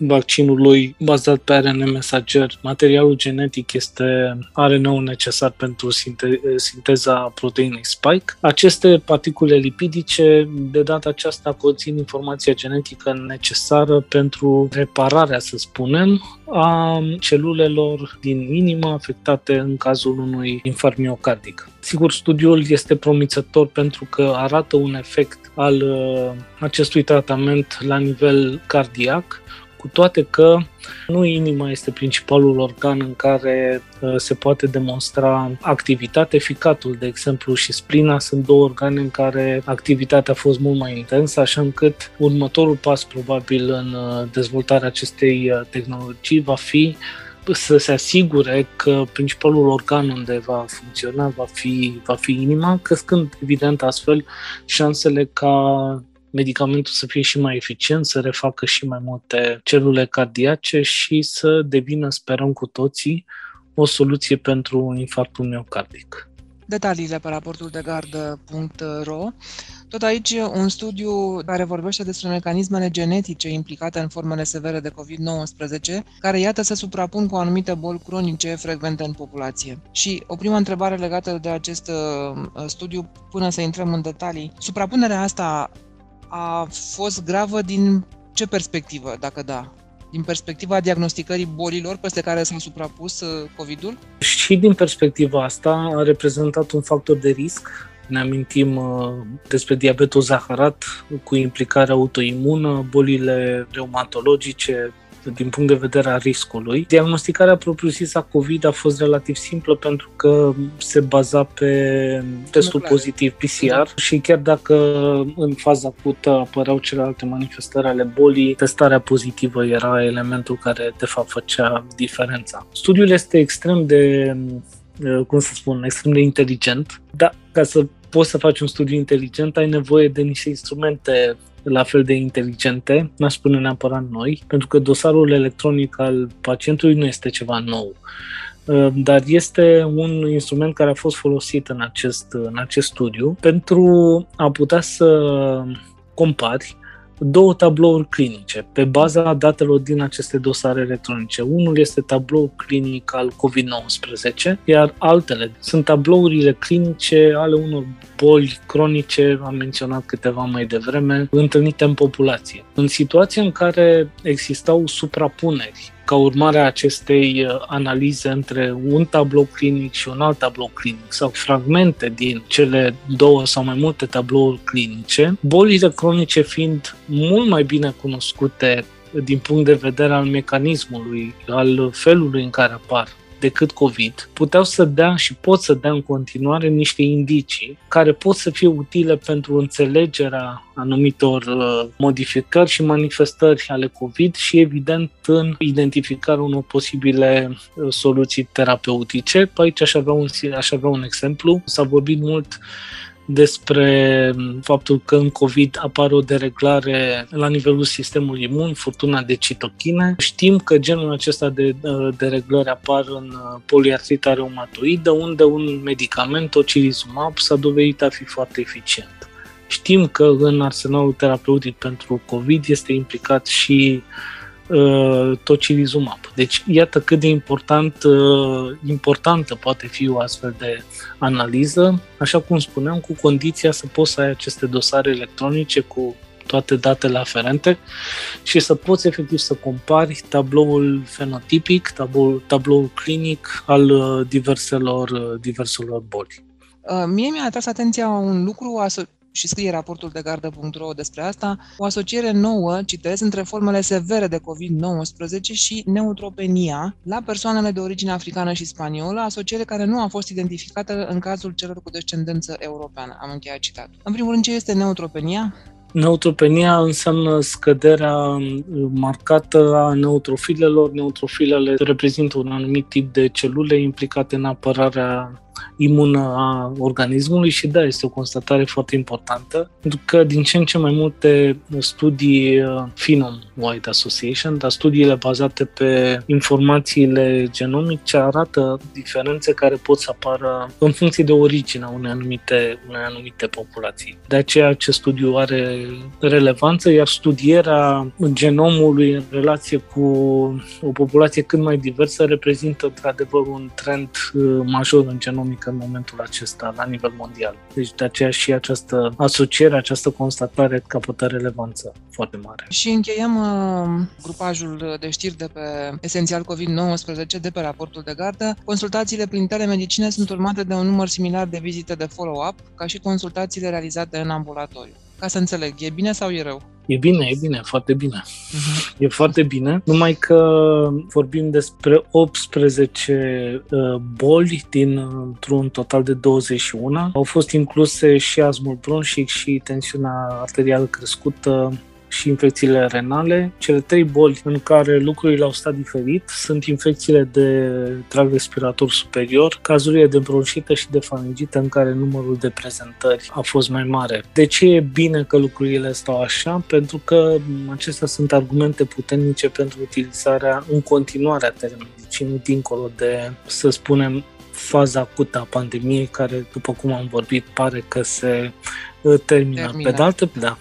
uh, 0.00 0.08
vaccinului 0.08 0.96
bazat 0.98 1.38
pe 1.38 1.52
ARN 1.52 1.90
mesager. 1.90 2.58
Materialul 2.62 3.14
genetic 3.14 3.72
este 3.72 4.38
ARN-ul 4.52 5.02
necesar 5.02 5.50
pentru 5.50 5.90
sinte- 5.90 6.40
sinteza 6.56 7.32
proteinei 7.34 7.84
spike. 7.84 8.36
Aceste 8.40 9.02
particule 9.04 9.56
lipidice, 9.56 10.48
de 10.70 10.82
data 10.82 11.08
aceasta, 11.08 11.52
conțin 11.52 11.96
informația 11.96 12.54
genetică 12.54 13.24
necesară 13.26 14.00
pentru 14.00 14.68
repararea, 14.72 15.38
să 15.38 15.56
spunem, 15.56 16.22
a 16.50 17.00
celulelor 17.20 18.18
din 18.20 18.54
inimă 18.54 18.88
afectate 18.88 19.58
în 19.58 19.76
cazul 19.76 20.18
unui 20.18 20.60
infarct 20.62 20.98
miocardic. 20.98 21.68
Sigur, 21.80 22.12
studiul 22.12 22.64
este 22.68 22.96
promițător 22.96 23.66
pentru 23.66 24.06
că 24.10 24.32
arată 24.36 24.76
un 24.76 24.94
efect 24.94 25.52
al 25.54 25.82
uh, 25.82 26.30
acestui 26.58 27.02
tratament 27.02 27.78
la 27.80 27.98
nivel 27.98 28.62
cardiac, 28.66 29.42
cu 29.78 29.88
toate 29.88 30.26
că 30.30 30.58
nu 31.06 31.24
inima 31.24 31.70
este 31.70 31.90
principalul 31.90 32.58
organ 32.58 33.00
în 33.00 33.14
care 33.14 33.82
uh, 34.00 34.14
se 34.16 34.34
poate 34.34 34.66
demonstra 34.66 35.50
activitate. 35.60 36.38
Ficatul, 36.38 36.96
de 36.98 37.06
exemplu, 37.06 37.54
și 37.54 37.72
splina 37.72 38.18
sunt 38.18 38.46
două 38.46 38.64
organe 38.64 39.00
în 39.00 39.10
care 39.10 39.62
activitatea 39.64 40.32
a 40.32 40.36
fost 40.36 40.60
mult 40.60 40.78
mai 40.78 40.96
intensă, 40.96 41.40
așa 41.40 41.60
încât 41.60 42.10
următorul 42.16 42.76
pas 42.76 43.04
probabil 43.04 43.70
în 43.70 43.92
uh, 43.92 44.28
dezvoltarea 44.32 44.88
acestei 44.88 45.50
uh, 45.50 45.66
tehnologii 45.70 46.40
va 46.40 46.54
fi 46.54 46.96
să 47.52 47.76
se 47.76 47.92
asigure 47.92 48.66
că 48.76 49.04
principalul 49.12 49.68
organ 49.68 50.08
unde 50.08 50.38
va 50.38 50.64
funcționa 50.68 51.28
va 51.28 51.46
fi, 51.52 52.00
va 52.04 52.14
fi 52.14 52.32
inima, 52.32 52.78
crescând 52.82 53.38
evident 53.42 53.82
astfel 53.82 54.24
șansele 54.64 55.24
ca 55.32 56.02
medicamentul 56.30 56.92
să 56.92 57.06
fie 57.06 57.22
și 57.22 57.40
mai 57.40 57.56
eficient, 57.56 58.06
să 58.06 58.20
refacă 58.20 58.66
și 58.66 58.86
mai 58.86 58.98
multe 59.02 59.60
celule 59.64 60.06
cardiace 60.06 60.82
și 60.82 61.22
să 61.22 61.62
devină, 61.62 62.10
sperăm 62.10 62.52
cu 62.52 62.66
toții, 62.66 63.24
o 63.74 63.86
soluție 63.86 64.36
pentru 64.36 64.94
infarctul 64.98 65.46
miocardic. 65.46 66.28
Detaliile 66.66 67.18
pe 67.18 67.28
raportul 67.28 67.68
de 67.68 67.80
gardă.ro 67.84 69.28
tot 69.88 70.02
aici 70.02 70.34
un 70.54 70.68
studiu 70.68 71.42
care 71.46 71.64
vorbește 71.64 72.04
despre 72.04 72.28
mecanismele 72.28 72.90
genetice 72.90 73.48
implicate 73.48 73.98
în 73.98 74.08
formele 74.08 74.44
severe 74.44 74.80
de 74.80 74.90
COVID-19, 74.90 76.04
care 76.20 76.38
iată 76.38 76.62
se 76.62 76.74
suprapun 76.74 77.26
cu 77.26 77.36
anumite 77.36 77.74
boli 77.74 78.00
cronice 78.06 78.54
frecvente 78.54 79.04
în 79.04 79.12
populație. 79.12 79.78
Și 79.92 80.22
o 80.26 80.36
primă 80.36 80.56
întrebare 80.56 80.96
legată 80.96 81.38
de 81.42 81.48
acest 81.48 81.90
uh, 81.90 82.64
studiu, 82.66 83.10
până 83.30 83.50
să 83.50 83.60
intrăm 83.60 83.92
în 83.92 84.02
detalii. 84.02 84.52
Suprapunerea 84.58 85.22
asta 85.22 85.70
a 86.28 86.68
fost 86.70 87.24
gravă 87.24 87.62
din 87.62 88.04
ce 88.32 88.46
perspectivă, 88.46 89.16
dacă 89.20 89.42
da? 89.42 89.72
Din 90.10 90.22
perspectiva 90.22 90.80
diagnosticării 90.80 91.48
bolilor 91.54 91.96
peste 91.96 92.20
care 92.20 92.42
s-a 92.42 92.56
suprapus 92.58 93.20
uh, 93.20 93.50
COVID-ul? 93.56 93.98
Și 94.18 94.56
din 94.56 94.74
perspectiva 94.74 95.44
asta 95.44 95.92
a 95.96 96.02
reprezentat 96.02 96.70
un 96.70 96.82
factor 96.82 97.16
de 97.16 97.30
risc. 97.30 97.68
Ne 98.06 98.20
amintim 98.20 98.76
uh, 98.76 99.12
despre 99.48 99.74
diabetul 99.74 100.20
zaharat 100.20 100.84
cu 101.22 101.36
implicare 101.36 101.92
autoimună, 101.92 102.86
bolile 102.90 103.66
reumatologice, 103.70 104.92
din 105.34 105.48
punct 105.48 105.68
de 105.68 105.74
vedere 105.74 106.08
a 106.08 106.16
riscului. 106.16 106.84
Diagnosticarea 106.88 107.56
propriu-zisă 107.56 108.18
a 108.18 108.22
COVID 108.22 108.64
a 108.64 108.70
fost 108.70 109.00
relativ 109.00 109.36
simplă 109.36 109.76
pentru 109.76 110.10
că 110.16 110.54
se 110.76 111.00
baza 111.00 111.44
pe 111.44 112.22
testul 112.50 112.80
pozitiv 112.88 113.32
PCR 113.32 113.62
exact. 113.62 113.98
și 113.98 114.18
chiar 114.18 114.38
dacă 114.38 114.74
în 115.36 115.52
faza 115.54 115.94
acută 115.98 116.30
apăreau 116.30 116.78
celelalte 116.78 117.24
manifestări 117.24 117.86
ale 117.86 118.02
bolii, 118.02 118.54
testarea 118.54 119.00
pozitivă 119.00 119.64
era 119.64 120.04
elementul 120.04 120.58
care 120.62 120.94
de 120.98 121.06
fapt 121.06 121.30
făcea 121.30 121.86
diferența. 121.96 122.66
Studiul 122.72 123.10
este 123.10 123.38
extrem 123.38 123.86
de 123.86 124.36
cum 125.26 125.38
să 125.38 125.50
spun, 125.54 125.82
extrem 125.84 126.12
de 126.12 126.20
inteligent, 126.20 127.00
dar 127.10 127.34
ca 127.52 127.62
să 127.62 127.86
poți 128.10 128.30
să 128.30 128.38
faci 128.38 128.60
un 128.60 128.66
studiu 128.66 128.96
inteligent, 128.96 129.56
ai 129.56 129.68
nevoie 129.68 130.08
de 130.08 130.22
niște 130.22 130.48
instrumente 130.48 131.36
la 131.62 131.82
fel 131.82 132.02
de 132.02 132.12
inteligente, 132.12 133.10
n-aș 133.16 133.34
spune 133.34 133.58
neapărat 133.58 134.04
noi, 134.10 134.42
pentru 134.46 134.68
că 134.68 134.78
dosarul 134.78 135.32
electronic 135.32 135.98
al 136.00 136.28
pacientului 136.40 136.94
nu 136.94 137.04
este 137.04 137.28
ceva 137.28 137.58
nou. 137.58 137.94
Uh, 138.64 138.88
dar 138.94 139.22
este 139.26 139.82
un 139.94 140.30
instrument 140.30 140.74
care 140.74 140.90
a 140.90 140.94
fost 140.94 141.16
folosit 141.16 141.68
în 141.68 141.80
acest, 141.80 142.26
în 142.32 142.58
acest 142.58 142.88
studiu 142.88 143.36
pentru 143.40 144.26
a 144.36 144.50
putea 144.50 144.80
să 144.80 145.64
compari 146.14 146.76
două 147.18 147.54
tablouri 147.54 148.08
clinice 148.08 148.66
pe 148.72 148.84
baza 148.84 149.34
datelor 149.34 149.78
din 149.80 150.02
aceste 150.02 150.38
dosare 150.38 150.80
electronice. 150.80 151.42
Unul 151.42 151.78
este 151.78 152.00
tablou 152.00 152.52
clinic 152.56 153.14
al 153.14 153.32
COVID-19, 153.32 154.64
iar 154.64 154.94
altele 154.98 155.50
sunt 155.58 155.84
tablourile 155.84 156.52
clinice 156.52 157.32
ale 157.36 157.54
unor 157.54 157.86
boli 158.16 158.58
cronice, 158.66 159.40
am 159.44 159.54
menționat 159.54 160.06
câteva 160.06 160.42
mai 160.42 160.66
devreme, 160.66 161.28
întâlnite 161.30 161.84
în 161.84 161.94
populație. 161.94 162.64
În 162.74 162.86
situația 162.86 163.42
în 163.42 163.52
care 163.52 164.10
existau 164.22 164.86
suprapuneri 164.86 165.92
ca 166.08 166.14
urmare 166.14 166.58
a 166.58 166.66
acestei 166.66 167.44
uh, 167.44 167.64
analize 167.66 168.28
între 168.28 168.76
un 168.88 169.04
tablou 169.04 169.48
clinic 169.52 169.92
și 169.92 170.08
un 170.08 170.20
alt 170.20 170.38
tablou 170.38 170.70
clinic 170.74 171.12
sau 171.12 171.28
fragmente 171.28 172.08
din 172.08 172.42
cele 172.46 172.94
două 173.16 173.46
sau 173.46 173.64
mai 173.64 173.76
multe 173.78 174.06
tablouri 174.06 174.60
clinice, 174.64 175.38
bolile 175.40 175.90
cronice 175.90 176.42
fiind 176.42 176.96
mult 177.04 177.48
mai 177.48 177.62
bine 177.62 177.94
cunoscute 178.00 178.84
din 179.24 179.38
punct 179.38 179.64
de 179.64 179.72
vedere 179.72 180.12
al 180.12 180.24
mecanismului, 180.24 181.34
al 181.46 181.90
felului 181.92 182.42
în 182.42 182.50
care 182.50 182.72
apar 182.72 183.08
decât 183.40 183.70
COVID, 183.70 184.28
puteau 184.32 184.64
să 184.64 184.84
dea 184.84 185.16
și 185.16 185.34
pot 185.34 185.62
să 185.62 185.74
dea 185.74 185.90
în 185.90 186.02
continuare 186.02 186.68
niște 186.68 187.02
indicii 187.02 187.78
care 187.88 188.12
pot 188.12 188.36
să 188.36 188.50
fie 188.50 188.68
utile 188.68 189.16
pentru 189.16 189.56
înțelegerea 189.58 190.62
anumitor 190.74 191.42
uh, 191.42 191.88
modificări 191.96 192.70
și 192.70 192.84
manifestări 192.84 193.66
ale 193.68 193.86
COVID 193.86 194.34
și, 194.34 194.58
evident, 194.58 195.10
în 195.26 195.54
identificarea 195.58 196.42
unor 196.42 196.62
posibile 196.62 197.56
uh, 197.74 197.92
soluții 197.92 198.48
terapeutice. 198.52 199.50
Aici 199.54 199.82
aș 199.82 199.94
avea 199.94 200.12
un, 200.12 200.26
aș 200.56 200.70
avea 200.70 200.88
un 200.90 201.02
exemplu. 201.02 201.62
S-a 201.64 201.82
vorbit 201.82 202.20
mult 202.20 202.58
despre 203.30 204.32
faptul 204.62 205.00
că 205.04 205.16
în 205.16 205.30
COVID 205.30 205.78
apare 205.82 206.14
o 206.14 206.20
dereglare 206.20 207.26
la 207.30 207.48
nivelul 207.48 207.84
sistemului 207.84 208.42
imun, 208.42 208.74
furtuna 208.74 209.22
de 209.22 209.34
citochine. 209.34 210.14
Știm 210.18 210.58
că 210.58 210.78
genul 210.78 211.12
acesta 211.12 211.48
de 211.48 211.74
uh, 211.80 212.08
dereglări 212.16 212.68
apar 212.68 213.04
în 213.08 213.28
uh, 213.28 213.60
poliartrita 213.66 214.34
reumatoidă, 214.34 215.10
unde 215.10 215.44
un 215.44 215.80
medicament, 215.82 216.50
tocilizumab, 216.50 217.38
s-a 217.38 217.56
dovedit 217.56 218.02
a 218.02 218.08
fi 218.08 218.24
foarte 218.24 218.60
eficient. 218.60 219.28
Știm 219.66 220.06
că 220.06 220.24
în 220.38 220.60
arsenalul 220.60 221.12
terapeutic 221.12 221.76
pentru 221.76 222.22
COVID 222.26 222.64
este 222.68 222.92
implicat 222.92 223.46
și 223.46 224.02
uh, 224.02 224.37
tocilizumab. 225.42 226.18
Deci, 226.34 226.64
iată 226.66 227.00
cât 227.00 227.20
de 227.20 227.28
important, 227.28 228.02
uh, 228.02 228.78
importantă 228.86 229.54
poate 229.54 229.86
fi 229.86 230.08
o 230.08 230.18
astfel 230.18 230.54
de 230.58 230.82
analiză, 231.18 232.02
așa 232.18 232.40
cum 232.40 232.58
spuneam, 232.58 232.98
cu 232.98 233.16
condiția 233.20 233.72
să 233.72 233.86
poți 233.86 234.12
să 234.12 234.20
ai 234.20 234.28
aceste 234.28 234.66
dosare 234.66 235.10
electronice 235.10 235.80
cu 235.80 236.16
toate 236.46 236.76
datele 236.76 237.18
aferente 237.18 237.78
și 238.42 238.58
să 238.58 238.74
poți 238.74 239.06
efectiv 239.06 239.38
să 239.38 239.54
compari 239.54 240.22
tabloul 240.28 241.02
fenotipic, 241.04 241.88
tabloul, 241.88 242.42
tabloul 242.46 242.90
clinic 242.94 243.62
al 243.66 243.90
uh, 243.90 244.26
diverselor, 244.28 245.10
uh, 245.10 245.40
diverselor 245.40 246.02
boli. 246.08 246.44
Uh, 246.80 247.04
mie 247.06 247.30
mi-a 247.30 247.44
atras 247.44 247.66
atenția 247.66 248.08
un 248.08 248.44
lucru 248.44 248.76
și 249.38 249.48
scrie 249.48 249.70
raportul 249.70 250.10
de 250.12 250.22
gardă.ro 250.22 250.92
despre 250.92 251.22
asta, 251.22 251.58
o 251.76 251.84
asociere 251.84 252.30
nouă, 252.30 252.82
citez, 252.82 253.20
între 253.20 253.42
formele 253.42 253.80
severe 253.80 254.26
de 254.26 254.38
COVID-19 254.38 255.40
și 255.52 255.82
neutropenia 255.86 256.96
la 257.02 257.22
persoanele 257.26 257.70
de 257.70 257.80
origine 257.80 258.10
africană 258.10 258.52
și 258.52 258.64
spaniolă, 258.64 259.20
asociere 259.20 259.64
care 259.64 259.84
nu 259.84 260.02
a 260.02 260.06
fost 260.06 260.28
identificată 260.28 261.06
în 261.06 261.18
cazul 261.18 261.50
celor 261.50 261.82
cu 261.82 261.90
descendență 261.90 262.56
europeană. 262.58 263.16
Am 263.20 263.30
încheiat 263.32 263.58
citatul. 263.58 264.00
În 264.02 264.12
primul 264.12 264.30
rând, 264.30 264.44
ce 264.44 264.54
este 264.54 264.72
neutropenia? 264.72 265.54
Neutropenia 265.92 266.78
înseamnă 266.78 267.40
scăderea 267.40 268.16
marcată 268.90 269.74
a 269.74 269.94
neutrofilelor. 269.94 270.90
Neutrofilele 270.90 271.74
reprezintă 271.78 272.38
un 272.38 272.52
anumit 272.52 272.88
tip 272.88 273.12
de 273.12 273.28
celule 273.28 273.80
implicate 273.80 274.34
în 274.36 274.44
apărarea 274.44 275.42
imună 275.76 276.18
a 276.18 276.72
organismului 276.78 277.50
și 277.50 277.66
da, 277.66 277.82
este 277.82 278.06
o 278.06 278.08
constatare 278.08 278.64
foarte 278.64 278.96
importantă, 278.96 279.70
pentru 279.80 280.00
că 280.04 280.24
din 280.24 280.42
ce 280.42 280.56
în 280.56 280.64
ce 280.64 280.78
mai 280.78 280.92
multe 280.92 281.58
studii 281.78 282.62
uh, 282.62 282.84
Phenom-Wide 282.94 283.88
Association, 283.88 284.58
dar 284.58 284.70
studiile 284.70 285.14
bazate 285.14 285.64
pe 285.64 286.20
informațiile 286.26 287.48
genomice 287.50 288.16
arată 288.16 288.80
diferențe 288.92 289.52
care 289.52 289.74
pot 289.74 289.98
să 289.98 290.10
apară 290.14 290.70
în 290.78 290.92
funcție 290.92 291.24
de 291.24 291.32
originea 291.32 291.88
unei 291.88 292.10
anumite, 292.10 292.78
unei 292.88 293.00
anumite 293.06 293.46
populații. 293.46 294.18
De 294.26 294.36
aceea 294.36 294.68
acest 294.68 294.98
studiu 294.98 295.34
are 295.36 295.86
relevanță, 296.20 296.90
iar 296.90 297.06
studierea 297.06 298.12
genomului 298.32 299.12
în 299.12 299.22
relație 299.30 299.78
cu 299.78 300.02
o 300.82 300.90
populație 300.92 301.42
cât 301.42 301.58
mai 301.58 301.76
diversă 301.76 302.24
reprezintă 302.24 302.86
într-adevăr 302.86 303.46
un 303.46 303.70
trend 303.74 304.08
uh, 304.34 304.60
major 304.64 305.06
în 305.06 305.18
genomică 305.48 305.70
în 305.70 305.76
momentul 305.76 306.20
acesta 306.20 306.74
la 306.76 306.84
nivel 306.84 307.12
mondial. 307.16 307.56
Deci 307.74 307.94
de 307.94 308.04
aceea 308.04 308.30
și 308.30 308.52
această 308.52 309.14
asociere, 309.16 309.76
această 309.76 310.10
constatare 310.10 310.82
capătă 310.86 311.26
relevanță 311.26 311.92
foarte 312.10 312.36
mare. 312.36 312.66
Și 312.68 312.88
încheiem 312.88 313.36
uh, 313.36 314.06
grupajul 314.22 314.96
de 315.00 315.10
știri 315.10 315.36
de 315.36 315.48
pe 315.52 315.60
esențial 316.00 316.42
COVID-19 316.42 317.40
de 317.40 317.50
pe 317.50 317.60
raportul 317.60 318.02
de 318.04 318.14
gardă. 318.16 318.56
Consultațiile 318.64 319.26
prin 319.26 319.46
telemedicine 319.46 320.10
sunt 320.10 320.30
urmate 320.30 320.62
de 320.62 320.74
un 320.74 320.86
număr 320.86 321.08
similar 321.08 321.46
de 321.46 321.58
vizite 321.58 321.94
de 321.94 322.04
follow-up, 322.04 322.54
ca 322.74 322.86
și 322.86 322.98
consultațiile 322.98 323.68
realizate 323.68 324.18
în 324.18 324.30
ambulatoriu. 324.30 324.94
Ca 325.18 325.28
să 325.28 325.38
înțeleg, 325.38 325.74
e 325.78 325.90
bine 325.90 326.12
sau 326.12 326.30
e 326.30 326.42
rău? 326.42 326.62
E 326.86 326.96
bine, 326.96 327.28
e 327.30 327.36
bine, 327.40 327.60
foarte 327.64 327.94
bine. 327.94 328.22
Uh-huh. 328.24 328.96
E 328.98 329.08
foarte 329.08 329.42
bine, 329.42 329.82
numai 329.84 330.14
că 330.14 330.88
vorbim 331.08 331.50
despre 331.50 332.02
18 332.10 333.62
uh, 333.70 333.94
boli 334.16 334.64
dintr-un 334.70 335.68
total 335.68 336.02
de 336.02 336.12
21. 336.12 337.10
Au 337.14 337.22
fost 337.22 337.50
incluse 337.50 338.16
și 338.16 338.40
asmul 338.40 338.78
bronșic 338.80 339.28
și 339.28 339.60
tensiunea 339.64 340.28
arterială 340.30 340.84
crescută, 340.84 341.78
și 342.18 342.28
infecțiile 342.28 342.86
renale. 342.86 343.52
Cele 343.58 343.80
trei 343.80 344.04
boli 344.04 344.40
în 344.44 344.60
care 344.60 344.98
lucrurile 344.98 345.44
au 345.44 345.52
stat 345.52 345.74
diferit 345.74 346.28
sunt 346.28 346.64
infecțiile 346.64 347.22
de 347.32 347.70
trag 348.08 348.32
respirator 348.32 348.90
superior, 348.90 349.58
cazurile 349.62 350.06
de 350.06 350.18
bronșită 350.18 350.74
și 350.74 350.90
de 350.90 350.98
faringită 350.98 351.58
în 351.58 351.68
care 351.68 351.92
numărul 351.92 352.36
de 352.36 352.50
prezentări 352.50 353.30
a 353.32 353.40
fost 353.40 353.70
mai 353.70 353.84
mare. 353.84 354.22
De 354.32 354.46
ce 354.46 354.66
e 354.66 354.80
bine 354.80 355.22
că 355.22 355.36
lucrurile 355.36 355.92
stau 355.92 356.20
așa? 356.20 356.64
Pentru 356.66 357.00
că 357.04 357.36
acestea 357.70 358.06
sunt 358.06 358.32
argumente 358.32 358.84
puternice 358.84 359.48
pentru 359.48 359.78
utilizarea 359.82 360.64
în 360.72 360.80
continuare 360.80 361.46
a 361.46 361.50
telemedicinii 361.50 362.40
dincolo 362.44 362.90
de, 362.96 363.32
să 363.46 363.70
spunem, 363.70 364.24
faza 364.58 365.00
acută 365.00 365.38
a 365.38 365.46
pandemiei, 365.50 366.06
care, 366.06 366.46
după 366.52 366.72
cum 366.72 366.92
am 366.92 367.06
vorbit, 367.10 367.44
pare 367.44 367.84
că 367.88 368.02
se 368.02 368.52
uh, 369.02 369.20
termină. 369.24 369.60
termină. 369.60 369.90
Pe 369.90 369.96
de 369.96 370.02
altă, 370.02 370.30
da. 370.38 370.58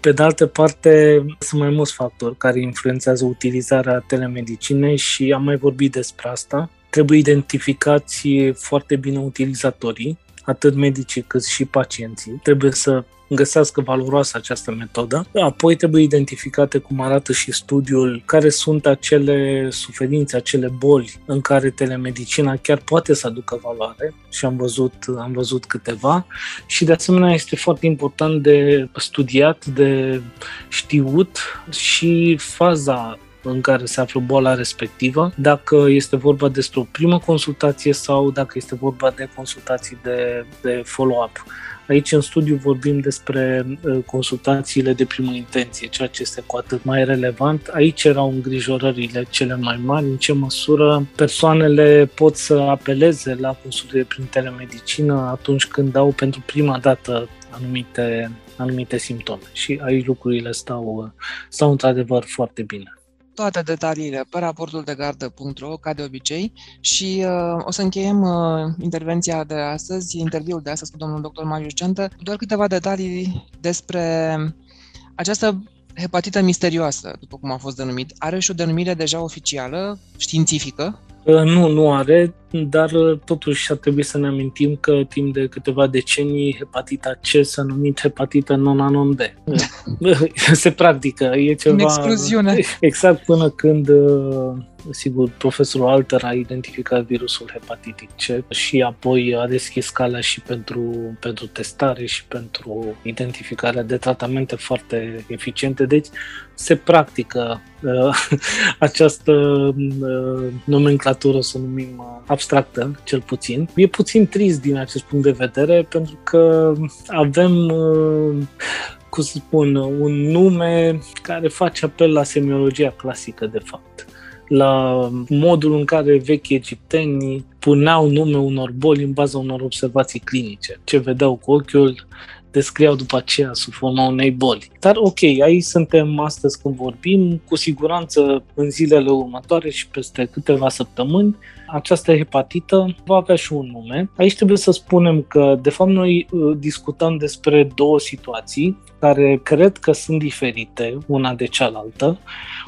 Pe 0.00 0.12
de 0.12 0.22
altă 0.22 0.46
parte, 0.46 1.24
sunt 1.38 1.60
mai 1.60 1.70
mulți 1.70 1.92
factori 1.92 2.36
care 2.36 2.60
influențează 2.60 3.24
utilizarea 3.24 4.04
telemedicinei 4.06 4.96
și 4.96 5.32
am 5.32 5.44
mai 5.44 5.56
vorbit 5.56 5.92
despre 5.92 6.28
asta. 6.28 6.70
Trebuie 6.90 7.18
identificați 7.18 8.28
foarte 8.54 8.96
bine 8.96 9.18
utilizatorii, 9.18 10.18
atât 10.44 10.74
medicii 10.74 11.22
cât 11.22 11.44
și 11.44 11.64
pacienții. 11.64 12.40
Trebuie 12.42 12.72
să 12.72 13.04
găsească 13.28 13.80
valoroasă 13.80 14.36
această 14.36 14.70
metodă. 14.70 15.26
Apoi 15.42 15.76
trebuie 15.76 16.02
identificate, 16.02 16.78
cum 16.78 17.00
arată 17.00 17.32
și 17.32 17.52
studiul, 17.52 18.22
care 18.24 18.48
sunt 18.48 18.86
acele 18.86 19.66
suferințe, 19.70 20.36
acele 20.36 20.68
boli 20.78 21.20
în 21.24 21.40
care 21.40 21.70
telemedicina 21.70 22.56
chiar 22.56 22.78
poate 22.78 23.14
să 23.14 23.26
aducă 23.26 23.60
valoare 23.62 24.14
și 24.30 24.44
am 24.44 24.56
văzut, 24.56 24.94
am 25.18 25.32
văzut 25.32 25.64
câteva 25.64 26.26
și 26.66 26.84
de 26.84 26.92
asemenea 26.92 27.32
este 27.32 27.56
foarte 27.56 27.86
important 27.86 28.42
de 28.42 28.88
studiat, 28.96 29.66
de 29.66 30.20
știut 30.68 31.38
și 31.70 32.36
faza 32.40 33.18
în 33.42 33.60
care 33.60 33.84
se 33.84 34.00
află 34.00 34.20
boala 34.20 34.54
respectivă, 34.54 35.32
dacă 35.36 35.84
este 35.88 36.16
vorba 36.16 36.48
despre 36.48 36.80
o 36.80 36.86
primă 36.90 37.18
consultație 37.18 37.92
sau 37.92 38.30
dacă 38.30 38.52
este 38.54 38.74
vorba 38.74 39.10
de 39.10 39.28
consultații 39.34 39.98
de, 40.02 40.46
de 40.62 40.82
follow-up. 40.84 41.44
Aici 41.88 42.12
în 42.12 42.20
studiu 42.20 42.56
vorbim 42.56 43.00
despre 43.00 43.66
uh, 43.82 43.98
consultațiile 44.06 44.92
de 44.92 45.04
primă 45.04 45.32
intenție, 45.32 45.86
ceea 45.88 46.08
ce 46.08 46.22
este 46.22 46.42
cu 46.46 46.56
atât 46.56 46.84
mai 46.84 47.04
relevant. 47.04 47.66
Aici 47.66 48.04
erau 48.04 48.30
îngrijorările 48.30 49.26
cele 49.30 49.56
mai 49.56 49.80
mari, 49.84 50.06
în 50.06 50.16
ce 50.16 50.32
măsură 50.32 51.06
persoanele 51.16 52.10
pot 52.14 52.36
să 52.36 52.54
apeleze 52.54 53.34
la 53.34 53.56
consultări 53.62 54.04
prin 54.04 54.24
telemedicină 54.24 55.28
atunci 55.30 55.66
când 55.66 55.96
au 55.96 56.12
pentru 56.12 56.42
prima 56.46 56.78
dată 56.78 57.28
anumite, 57.50 58.30
anumite 58.56 58.98
simptome. 58.98 59.42
Și 59.52 59.80
aici 59.84 60.06
lucrurile 60.06 60.52
stau, 60.52 61.12
stau 61.48 61.70
într-adevăr 61.70 62.24
foarte 62.26 62.62
bine 62.62 62.90
toate 63.36 63.62
detaliile 63.62 64.24
pe 64.30 64.38
raportul 64.38 64.82
de 64.82 64.94
gardă.ro, 64.94 65.76
ca 65.76 65.92
de 65.92 66.02
obicei, 66.02 66.52
și 66.80 67.24
uh, 67.26 67.64
o 67.64 67.70
să 67.70 67.82
încheiem 67.82 68.22
uh, 68.22 68.72
intervenția 68.80 69.44
de 69.44 69.54
astăzi, 69.54 70.18
interviul 70.18 70.60
de 70.62 70.70
astăzi 70.70 70.90
cu 70.90 70.96
domnul 70.96 71.20
dr. 71.20 71.42
Marius 71.42 71.74
Centă, 71.74 72.10
doar 72.22 72.36
câteva 72.36 72.66
detalii 72.66 73.46
despre 73.60 74.36
această 75.14 75.62
hepatită 75.96 76.40
misterioasă, 76.40 77.16
după 77.20 77.36
cum 77.36 77.50
a 77.50 77.56
fost 77.56 77.76
denumit. 77.76 78.12
Are 78.18 78.38
și 78.38 78.50
o 78.50 78.54
denumire 78.54 78.94
deja 78.94 79.22
oficială, 79.22 79.98
științifică? 80.16 80.98
Uh, 81.24 81.42
nu, 81.42 81.68
nu 81.68 81.94
are, 81.94 82.34
dar 82.50 82.92
uh, 82.92 83.18
totuși 83.24 83.70
ar 83.70 83.76
trebui 83.76 84.02
să 84.02 84.18
ne 84.18 84.26
amintim 84.26 84.76
că 84.80 85.02
timp 85.08 85.34
de 85.34 85.46
câteva 85.46 85.86
decenii 85.86 86.56
hepatita 86.58 87.10
C 87.10 87.44
s-a 87.44 87.62
numit 87.62 88.00
hepatită 88.00 88.54
non-anon 88.54 89.12
B. 89.12 89.20
Se 90.52 90.70
practică, 90.70 91.24
e 91.24 91.54
ceva... 91.54 91.74
În 91.74 91.80
excluziune. 91.80 92.58
Exact 92.80 93.24
până 93.24 93.50
când 93.50 93.88
uh, 93.88 94.52
sigur, 94.90 95.30
profesorul 95.38 95.88
Alter 95.88 96.24
a 96.24 96.32
identificat 96.32 97.04
virusul 97.04 97.50
hepatitic 97.52 98.10
C 98.10 98.52
și 98.52 98.82
apoi 98.82 99.36
a 99.36 99.46
deschis 99.46 99.90
calea 99.90 100.20
și 100.20 100.40
pentru, 100.40 101.16
pentru 101.20 101.46
testare 101.46 102.06
și 102.06 102.24
pentru 102.24 102.96
identificarea 103.02 103.82
de 103.82 103.96
tratamente 103.96 104.56
foarte 104.56 105.24
eficiente. 105.28 105.86
Deci 105.86 106.06
se 106.54 106.76
practică 106.76 107.62
uh, 107.82 108.28
această 108.78 109.32
uh, 109.32 110.52
nomenclatură, 110.64 111.40
să 111.40 111.58
numim 111.58 111.98
uh, 111.98 112.22
abstractă, 112.46 113.00
cel 113.04 113.20
puțin. 113.20 113.68
E 113.74 113.86
puțin 113.86 114.26
trist 114.26 114.60
din 114.60 114.76
acest 114.76 115.04
punct 115.04 115.24
de 115.24 115.30
vedere, 115.30 115.86
pentru 115.90 116.18
că 116.22 116.72
avem 117.06 117.68
uh, 117.68 118.36
cum 119.10 119.22
să 119.22 119.32
spun, 119.36 119.74
un 119.76 120.12
nume 120.12 120.98
care 121.22 121.48
face 121.48 121.84
apel 121.84 122.12
la 122.12 122.22
semiologia 122.22 122.90
clasică, 122.90 123.46
de 123.46 123.58
fapt 123.64 124.06
la 124.48 125.10
modul 125.28 125.74
în 125.74 125.84
care 125.84 126.18
vechi 126.18 126.48
egiptenii 126.48 127.44
puneau 127.58 128.10
nume 128.10 128.36
unor 128.36 128.70
boli 128.70 129.02
în 129.02 129.12
baza 129.12 129.38
unor 129.38 129.60
observații 129.60 130.20
clinice. 130.20 130.80
Ce 130.84 130.98
vedeau 130.98 131.36
cu 131.36 131.52
ochiul, 131.52 132.06
descriau 132.50 132.94
după 132.94 133.16
aceea 133.16 133.50
sub 133.52 133.72
forma 133.72 134.06
unei 134.06 134.30
boli. 134.30 134.70
Dar 134.80 134.96
ok, 134.96 135.22
aici 135.22 135.62
suntem 135.62 136.18
astăzi 136.18 136.62
când 136.62 136.74
vorbim, 136.74 137.42
cu 137.48 137.56
siguranță 137.56 138.44
în 138.54 138.70
zilele 138.70 139.10
următoare 139.10 139.70
și 139.70 139.88
peste 139.88 140.28
câteva 140.32 140.68
săptămâni, 140.68 141.36
această 141.66 142.16
hepatită 142.16 142.94
va 143.04 143.16
avea 143.16 143.36
și 143.36 143.52
un 143.52 143.70
nume. 143.72 144.10
Aici 144.16 144.34
trebuie 144.34 144.56
să 144.56 144.70
spunem 144.70 145.22
că, 145.28 145.58
de 145.62 145.70
fapt, 145.70 145.90
noi 145.90 146.26
uh, 146.30 146.56
discutăm 146.58 147.16
despre 147.16 147.68
două 147.74 147.98
situații 147.98 148.78
care 148.98 149.40
cred 149.42 149.76
că 149.76 149.92
sunt 149.92 150.18
diferite 150.18 150.98
una 151.06 151.34
de 151.34 151.44
cealaltă. 151.44 152.18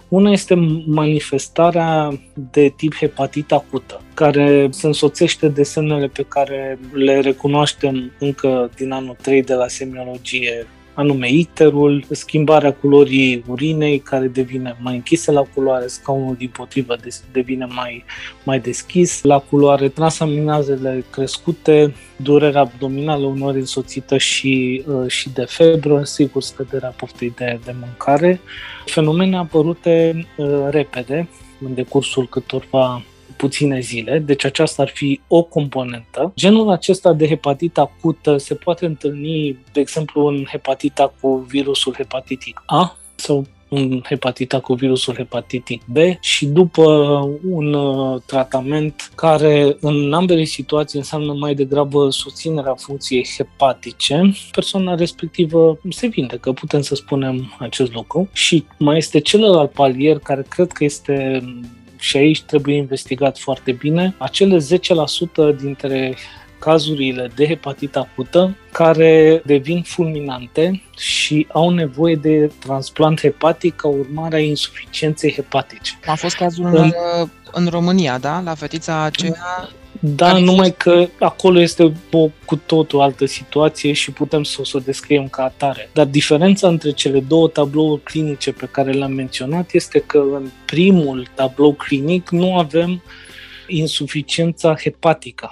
Una 0.09 0.31
este 0.31 0.55
manifestarea 0.87 2.21
de 2.51 2.73
tip 2.77 2.95
hepatită 2.95 3.55
acută, 3.55 4.01
care 4.15 4.69
se 4.71 4.87
însoțește 4.87 5.49
de 5.49 5.63
semnele 5.63 6.07
pe 6.07 6.23
care 6.23 6.79
le 6.93 7.21
recunoaștem 7.21 8.13
încă 8.19 8.71
din 8.77 8.91
anul 8.91 9.17
3 9.23 9.43
de 9.43 9.55
la 9.55 9.69
semiologie 9.69 10.67
anume 10.99 11.29
icterul, 11.31 12.05
schimbarea 12.11 12.73
culorii 12.73 13.45
urinei 13.47 13.99
care 13.99 14.27
devine 14.27 14.77
mai 14.81 14.95
închisă 14.95 15.33
la 15.33 15.43
culoare, 15.55 15.87
scaunul 15.87 16.35
din 16.35 16.49
potrivă 16.49 16.97
devine 17.33 17.65
mai, 17.65 18.05
mai 18.45 18.61
deschis, 18.61 19.23
la 19.23 19.39
culoare. 19.39 19.89
Transaminazele 19.89 21.05
crescute, 21.11 21.95
durerea 22.17 22.61
abdominală 22.61 23.27
unor 23.27 23.55
însoțită 23.55 24.17
și, 24.17 24.85
uh, 24.87 25.11
și 25.11 25.31
de 25.31 25.45
febră, 25.45 26.03
sigur 26.05 26.43
scăderea 26.43 26.95
poftei 26.97 27.33
de, 27.37 27.59
de 27.65 27.75
mâncare, 27.81 28.41
fenomene 28.85 29.37
apărute 29.37 30.27
uh, 30.37 30.67
repede 30.71 31.29
în 31.61 31.75
decursul 31.75 32.29
câtorva 32.29 33.03
puține 33.39 33.81
zile, 33.81 34.19
deci 34.19 34.45
aceasta 34.45 34.83
ar 34.83 34.89
fi 34.89 35.21
o 35.29 35.43
componentă. 35.43 36.33
Genul 36.37 36.71
acesta 36.71 37.13
de 37.13 37.29
hepatită 37.29 37.81
acută 37.81 38.37
se 38.37 38.55
poate 38.55 38.87
întâlni, 38.87 39.59
de 39.73 39.81
exemplu, 39.81 40.27
în 40.27 40.45
hepatita 40.51 41.13
cu 41.21 41.47
virusul 41.49 41.95
hepatitic 41.95 42.63
A 42.67 42.97
sau 43.15 43.47
un 43.69 44.03
hepatita 44.09 44.61
cu 44.61 44.75
virusul 44.75 45.15
hepatitic 45.15 45.83
B 45.85 45.97
și 46.21 46.47
după 46.47 46.85
un 47.51 47.73
uh, 47.75 48.21
tratament 48.27 49.11
care 49.15 49.77
în 49.81 50.13
ambele 50.13 50.45
situații 50.45 50.99
înseamnă 50.99 51.33
mai 51.33 51.55
degrabă 51.55 52.11
susținerea 52.11 52.75
funcției 52.75 53.27
hepatice, 53.37 54.33
persoana 54.53 54.95
respectivă 54.95 55.79
se 55.89 56.07
vindecă, 56.07 56.53
putem 56.53 56.81
să 56.81 56.95
spunem 56.95 57.57
acest 57.59 57.93
lucru. 57.93 58.29
Și 58.33 58.65
mai 58.79 58.97
este 58.97 59.19
celălalt 59.19 59.71
palier 59.71 60.19
care 60.19 60.47
cred 60.49 60.73
că 60.73 60.85
este 60.85 61.43
și 61.99 62.17
aici 62.17 62.43
trebuie 62.43 62.77
investigat 62.77 63.39
foarte 63.39 63.73
bine, 63.73 64.15
acele 64.19 64.57
10% 65.53 65.57
dintre 65.61 66.17
cazurile 66.59 67.31
de 67.35 67.47
hepatită 67.47 67.99
acută 67.99 68.57
care 68.73 69.43
devin 69.45 69.83
fulminante 69.83 70.83
și 70.97 71.47
au 71.53 71.71
nevoie 71.71 72.15
de 72.15 72.51
transplant 72.59 73.21
hepatic 73.21 73.77
ca 73.77 73.89
urmare 73.89 74.37
a 74.37 74.41
insuficienței 74.41 75.33
hepatice. 75.33 75.99
A 76.07 76.15
fost 76.15 76.37
cazul 76.37 76.67
în, 76.67 76.93
în 77.53 77.67
România, 77.67 78.19
da? 78.19 78.41
La 78.41 78.55
fetița 78.55 79.03
aceea 79.03 79.69
da, 80.01 80.39
numai 80.39 80.75
că 80.77 81.09
acolo 81.19 81.61
este 81.61 81.93
o 82.13 82.29
cu 82.45 82.57
totul 82.57 83.01
altă 83.01 83.25
situație 83.25 83.93
și 83.93 84.13
putem 84.13 84.43
să 84.43 84.57
o, 84.61 84.65
să 84.65 84.77
o 84.77 84.81
descriem 84.81 85.29
ca 85.29 85.43
atare. 85.43 85.91
Dar 85.93 86.07
diferența 86.07 86.69
între 86.69 86.91
cele 86.91 87.21
două 87.21 87.49
tablouri 87.49 88.03
clinice 88.03 88.53
pe 88.53 88.69
care 88.71 88.93
le-am 88.93 89.13
menționat 89.13 89.73
este 89.73 89.99
că 89.99 90.19
în 90.19 90.51
primul 90.67 91.27
tablou 91.35 91.73
clinic 91.73 92.31
nu 92.31 92.57
avem 92.57 93.03
insuficiența 93.67 94.75
hepatică. 94.75 95.51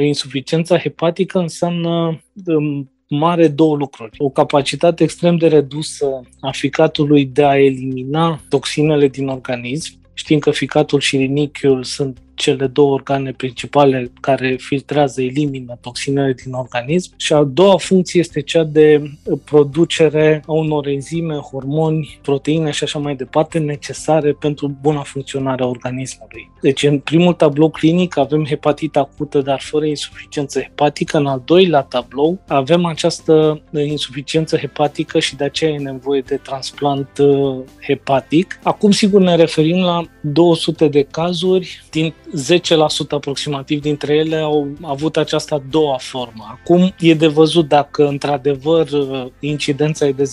Insuficiența 0.00 0.78
hepatică 0.78 1.38
înseamnă 1.38 2.20
um, 2.46 2.90
mare 3.08 3.48
două 3.48 3.76
lucruri. 3.76 4.16
O 4.18 4.28
capacitate 4.28 5.02
extrem 5.02 5.36
de 5.36 5.46
redusă 5.46 6.06
a 6.40 6.50
ficatului 6.50 7.24
de 7.24 7.44
a 7.44 7.58
elimina 7.58 8.40
toxinele 8.48 9.08
din 9.08 9.28
organism. 9.28 9.92
Știm 10.14 10.38
că 10.38 10.50
ficatul 10.50 11.00
și 11.00 11.16
rinichiul 11.16 11.84
sunt 11.84 12.18
cele 12.38 12.66
două 12.66 12.92
organe 12.92 13.32
principale 13.32 14.12
care 14.20 14.56
filtrează, 14.60 15.22
elimină 15.22 15.78
toxinele 15.80 16.32
din 16.32 16.52
organism 16.52 17.12
și 17.16 17.32
a 17.32 17.42
doua 17.42 17.76
funcție 17.76 18.20
este 18.20 18.40
cea 18.40 18.64
de 18.64 19.02
producere 19.44 20.42
a 20.46 20.52
unor 20.52 20.86
enzime, 20.86 21.34
hormoni, 21.34 22.18
proteine 22.22 22.70
și 22.70 22.84
așa 22.84 22.98
mai 22.98 23.16
departe 23.16 23.58
necesare 23.58 24.32
pentru 24.32 24.76
buna 24.80 25.02
funcționare 25.02 25.62
a 25.62 25.66
organismului. 25.66 26.50
Deci 26.60 26.82
în 26.82 26.98
primul 26.98 27.32
tablou 27.32 27.70
clinic 27.70 28.16
avem 28.16 28.44
hepatită 28.44 28.98
acută, 28.98 29.40
dar 29.40 29.60
fără 29.60 29.84
insuficiență 29.84 30.60
hepatică. 30.60 31.18
În 31.18 31.26
al 31.26 31.42
doilea 31.44 31.82
tablou 31.82 32.38
avem 32.46 32.84
această 32.84 33.62
insuficiență 33.72 34.56
hepatică 34.56 35.18
și 35.18 35.36
de 35.36 35.44
aceea 35.44 35.70
e 35.70 35.78
nevoie 35.78 36.20
de 36.20 36.36
transplant 36.36 37.18
uh, 37.18 37.58
hepatic. 37.80 38.58
Acum, 38.62 38.90
sigur, 38.90 39.20
ne 39.20 39.36
referim 39.36 39.78
la 39.78 40.04
200 40.20 40.88
de 40.88 41.02
cazuri 41.02 41.84
din 41.90 42.14
10% 42.36 43.10
aproximativ 43.10 43.80
dintre 43.80 44.14
ele 44.14 44.36
au 44.36 44.68
avut 44.82 45.16
această 45.16 45.54
a 45.54 45.62
doua 45.70 45.96
formă. 46.00 46.58
Acum 46.60 46.94
e 46.98 47.14
de 47.14 47.26
văzut 47.26 47.68
dacă 47.68 48.06
într-adevăr 48.06 48.88
incidența 49.40 50.06
e 50.06 50.12
de 50.12 50.32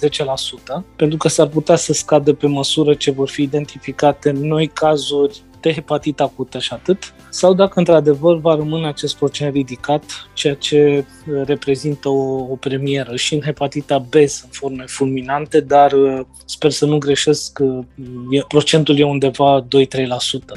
10%, 0.82 0.84
pentru 0.96 1.18
că 1.18 1.28
s-ar 1.28 1.48
putea 1.48 1.76
să 1.76 1.94
scadă 1.94 2.34
pe 2.34 2.48
măsură 2.48 2.94
ce 2.94 3.12
vor 3.12 3.30
fi 3.30 3.42
identificate 3.42 4.32
noi 4.32 4.68
cazuri 4.68 5.42
de 5.66 5.74
hepatită 5.74 6.24
acută 6.24 6.60
și 6.60 6.74
atât, 6.74 7.14
sau 7.30 7.54
dacă 7.54 7.80
într-adevăr 7.80 8.40
va 8.40 8.56
rămâne 8.56 8.88
acest 8.88 9.18
procent 9.18 9.54
ridicat, 9.54 10.04
ceea 10.34 10.56
ce 10.56 11.06
uh, 11.06 11.42
reprezintă 11.46 12.10
o, 12.10 12.52
o 12.52 12.56
premieră. 12.56 13.16
Și 13.16 13.34
în 13.34 13.42
hepatita 13.42 13.98
B 13.98 14.14
sunt 14.14 14.52
forme 14.52 14.84
fulminante, 14.88 15.60
dar 15.60 15.92
uh, 15.92 16.20
sper 16.46 16.72
să 16.72 16.86
nu 16.86 16.98
greșesc, 16.98 17.60
procentul 18.48 18.98
e 18.98 19.04
undeva 19.04 19.66
2-3%. 19.66 19.68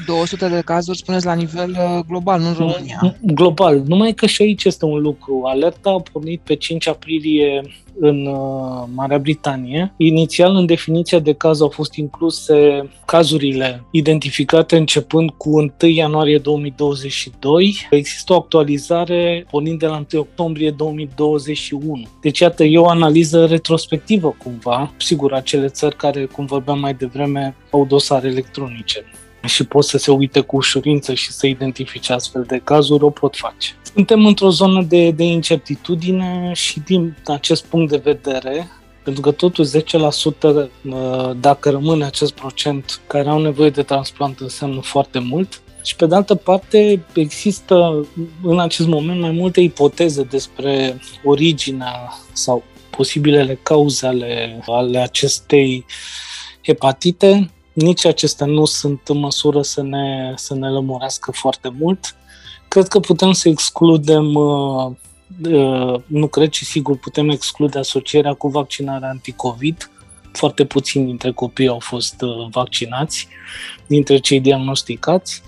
200 0.06 0.48
de 0.48 0.62
cazuri, 0.64 0.98
spuneți, 0.98 1.26
la 1.26 1.34
nivel 1.34 1.70
uh, 1.70 2.04
global, 2.08 2.40
nu 2.40 2.48
în 2.48 2.54
România. 2.58 3.16
Global. 3.20 3.82
Numai 3.86 4.12
că 4.12 4.26
și 4.26 4.42
aici 4.42 4.64
este 4.64 4.84
un 4.84 5.00
lucru. 5.00 5.42
Alerta 5.44 5.90
a 5.90 6.02
pornit 6.12 6.40
pe 6.40 6.54
5 6.54 6.88
aprilie 6.88 7.62
în 8.00 8.26
uh, 8.26 8.84
Marea 8.94 9.18
Britanie. 9.18 9.94
Inițial, 9.96 10.54
în 10.54 10.66
definiția 10.66 11.18
de 11.18 11.32
caz 11.32 11.60
au 11.60 11.68
fost 11.68 11.94
incluse 11.94 12.88
cazurile 13.04 13.84
identificate 13.90 14.76
începând 14.76 15.30
cu 15.30 15.56
1 15.56 15.72
ianuarie 15.78 16.38
2022. 16.38 17.86
Există 17.90 18.32
o 18.32 18.36
actualizare 18.36 19.46
pornind 19.50 19.78
de 19.78 19.86
la 19.86 20.04
1 20.12 20.20
octombrie 20.20 20.70
2021. 20.70 22.02
Deci, 22.20 22.38
iată, 22.38 22.64
e 22.64 22.78
o 22.78 22.88
analiză 22.88 23.46
retrospectivă 23.46 24.36
cumva. 24.42 24.92
Sigur, 24.96 25.32
acele 25.32 25.68
țări 25.68 25.96
care, 25.96 26.24
cum 26.24 26.44
vorbeam 26.46 26.78
mai 26.78 26.94
devreme, 26.94 27.56
au 27.70 27.86
dosare 27.86 28.28
electronice 28.28 29.04
și 29.44 29.64
pot 29.64 29.84
să 29.84 29.98
se 29.98 30.10
uite 30.10 30.40
cu 30.40 30.56
ușurință 30.56 31.14
și 31.14 31.32
să 31.32 31.46
identifice 31.46 32.12
astfel 32.12 32.44
de 32.48 32.60
cazuri, 32.64 33.04
o 33.04 33.10
pot 33.10 33.36
face. 33.36 33.70
Suntem 33.94 34.26
într-o 34.26 34.50
zonă 34.50 34.82
de, 34.82 35.10
de 35.10 35.24
incertitudine 35.24 36.50
și 36.54 36.80
din 36.80 37.16
acest 37.24 37.64
punct 37.64 37.90
de 37.90 37.96
vedere, 37.96 38.68
pentru 39.02 39.22
că 39.22 39.30
totuși 39.30 39.70
10% 39.78 39.82
uh, 40.42 40.66
dacă 41.40 41.70
rămâne 41.70 42.04
acest 42.04 42.32
procent 42.32 43.00
care 43.06 43.28
au 43.28 43.40
nevoie 43.40 43.70
de 43.70 43.82
transplant 43.82 44.40
înseamnă 44.40 44.80
foarte 44.80 45.18
mult. 45.18 45.62
Și 45.82 45.96
pe 45.96 46.06
de 46.06 46.14
altă 46.14 46.34
parte 46.34 47.04
există 47.14 48.06
în 48.42 48.58
acest 48.58 48.88
moment 48.88 49.20
mai 49.20 49.30
multe 49.30 49.60
ipoteze 49.60 50.22
despre 50.22 51.00
originea 51.24 52.12
sau 52.32 52.62
posibilele 52.90 53.58
cauze 53.62 54.06
ale, 54.06 54.62
ale 54.66 54.98
acestei 54.98 55.84
hepatite 56.62 57.50
nici 57.80 58.04
acestea 58.04 58.46
nu 58.46 58.64
sunt 58.64 59.00
în 59.04 59.18
măsură 59.18 59.62
să 59.62 59.82
ne, 59.82 60.32
să 60.36 60.54
ne 60.54 60.68
lămurească 60.70 61.30
foarte 61.32 61.72
mult. 61.78 62.16
Cred 62.68 62.88
că 62.88 63.00
putem 63.00 63.32
să 63.32 63.48
excludem, 63.48 64.34
uh, 64.34 64.90
uh, 65.50 66.00
nu 66.06 66.26
cred, 66.26 66.48
ci 66.48 66.62
sigur 66.64 66.96
putem 66.96 67.28
exclude 67.28 67.78
asocierea 67.78 68.34
cu 68.34 68.48
vaccinarea 68.48 69.08
anticovid. 69.08 69.90
Foarte 70.32 70.64
puțini 70.64 71.06
dintre 71.06 71.32
copii 71.32 71.68
au 71.68 71.78
fost 71.78 72.22
uh, 72.22 72.46
vaccinați, 72.50 73.28
dintre 73.86 74.18
cei 74.18 74.40
diagnosticați. 74.40 75.42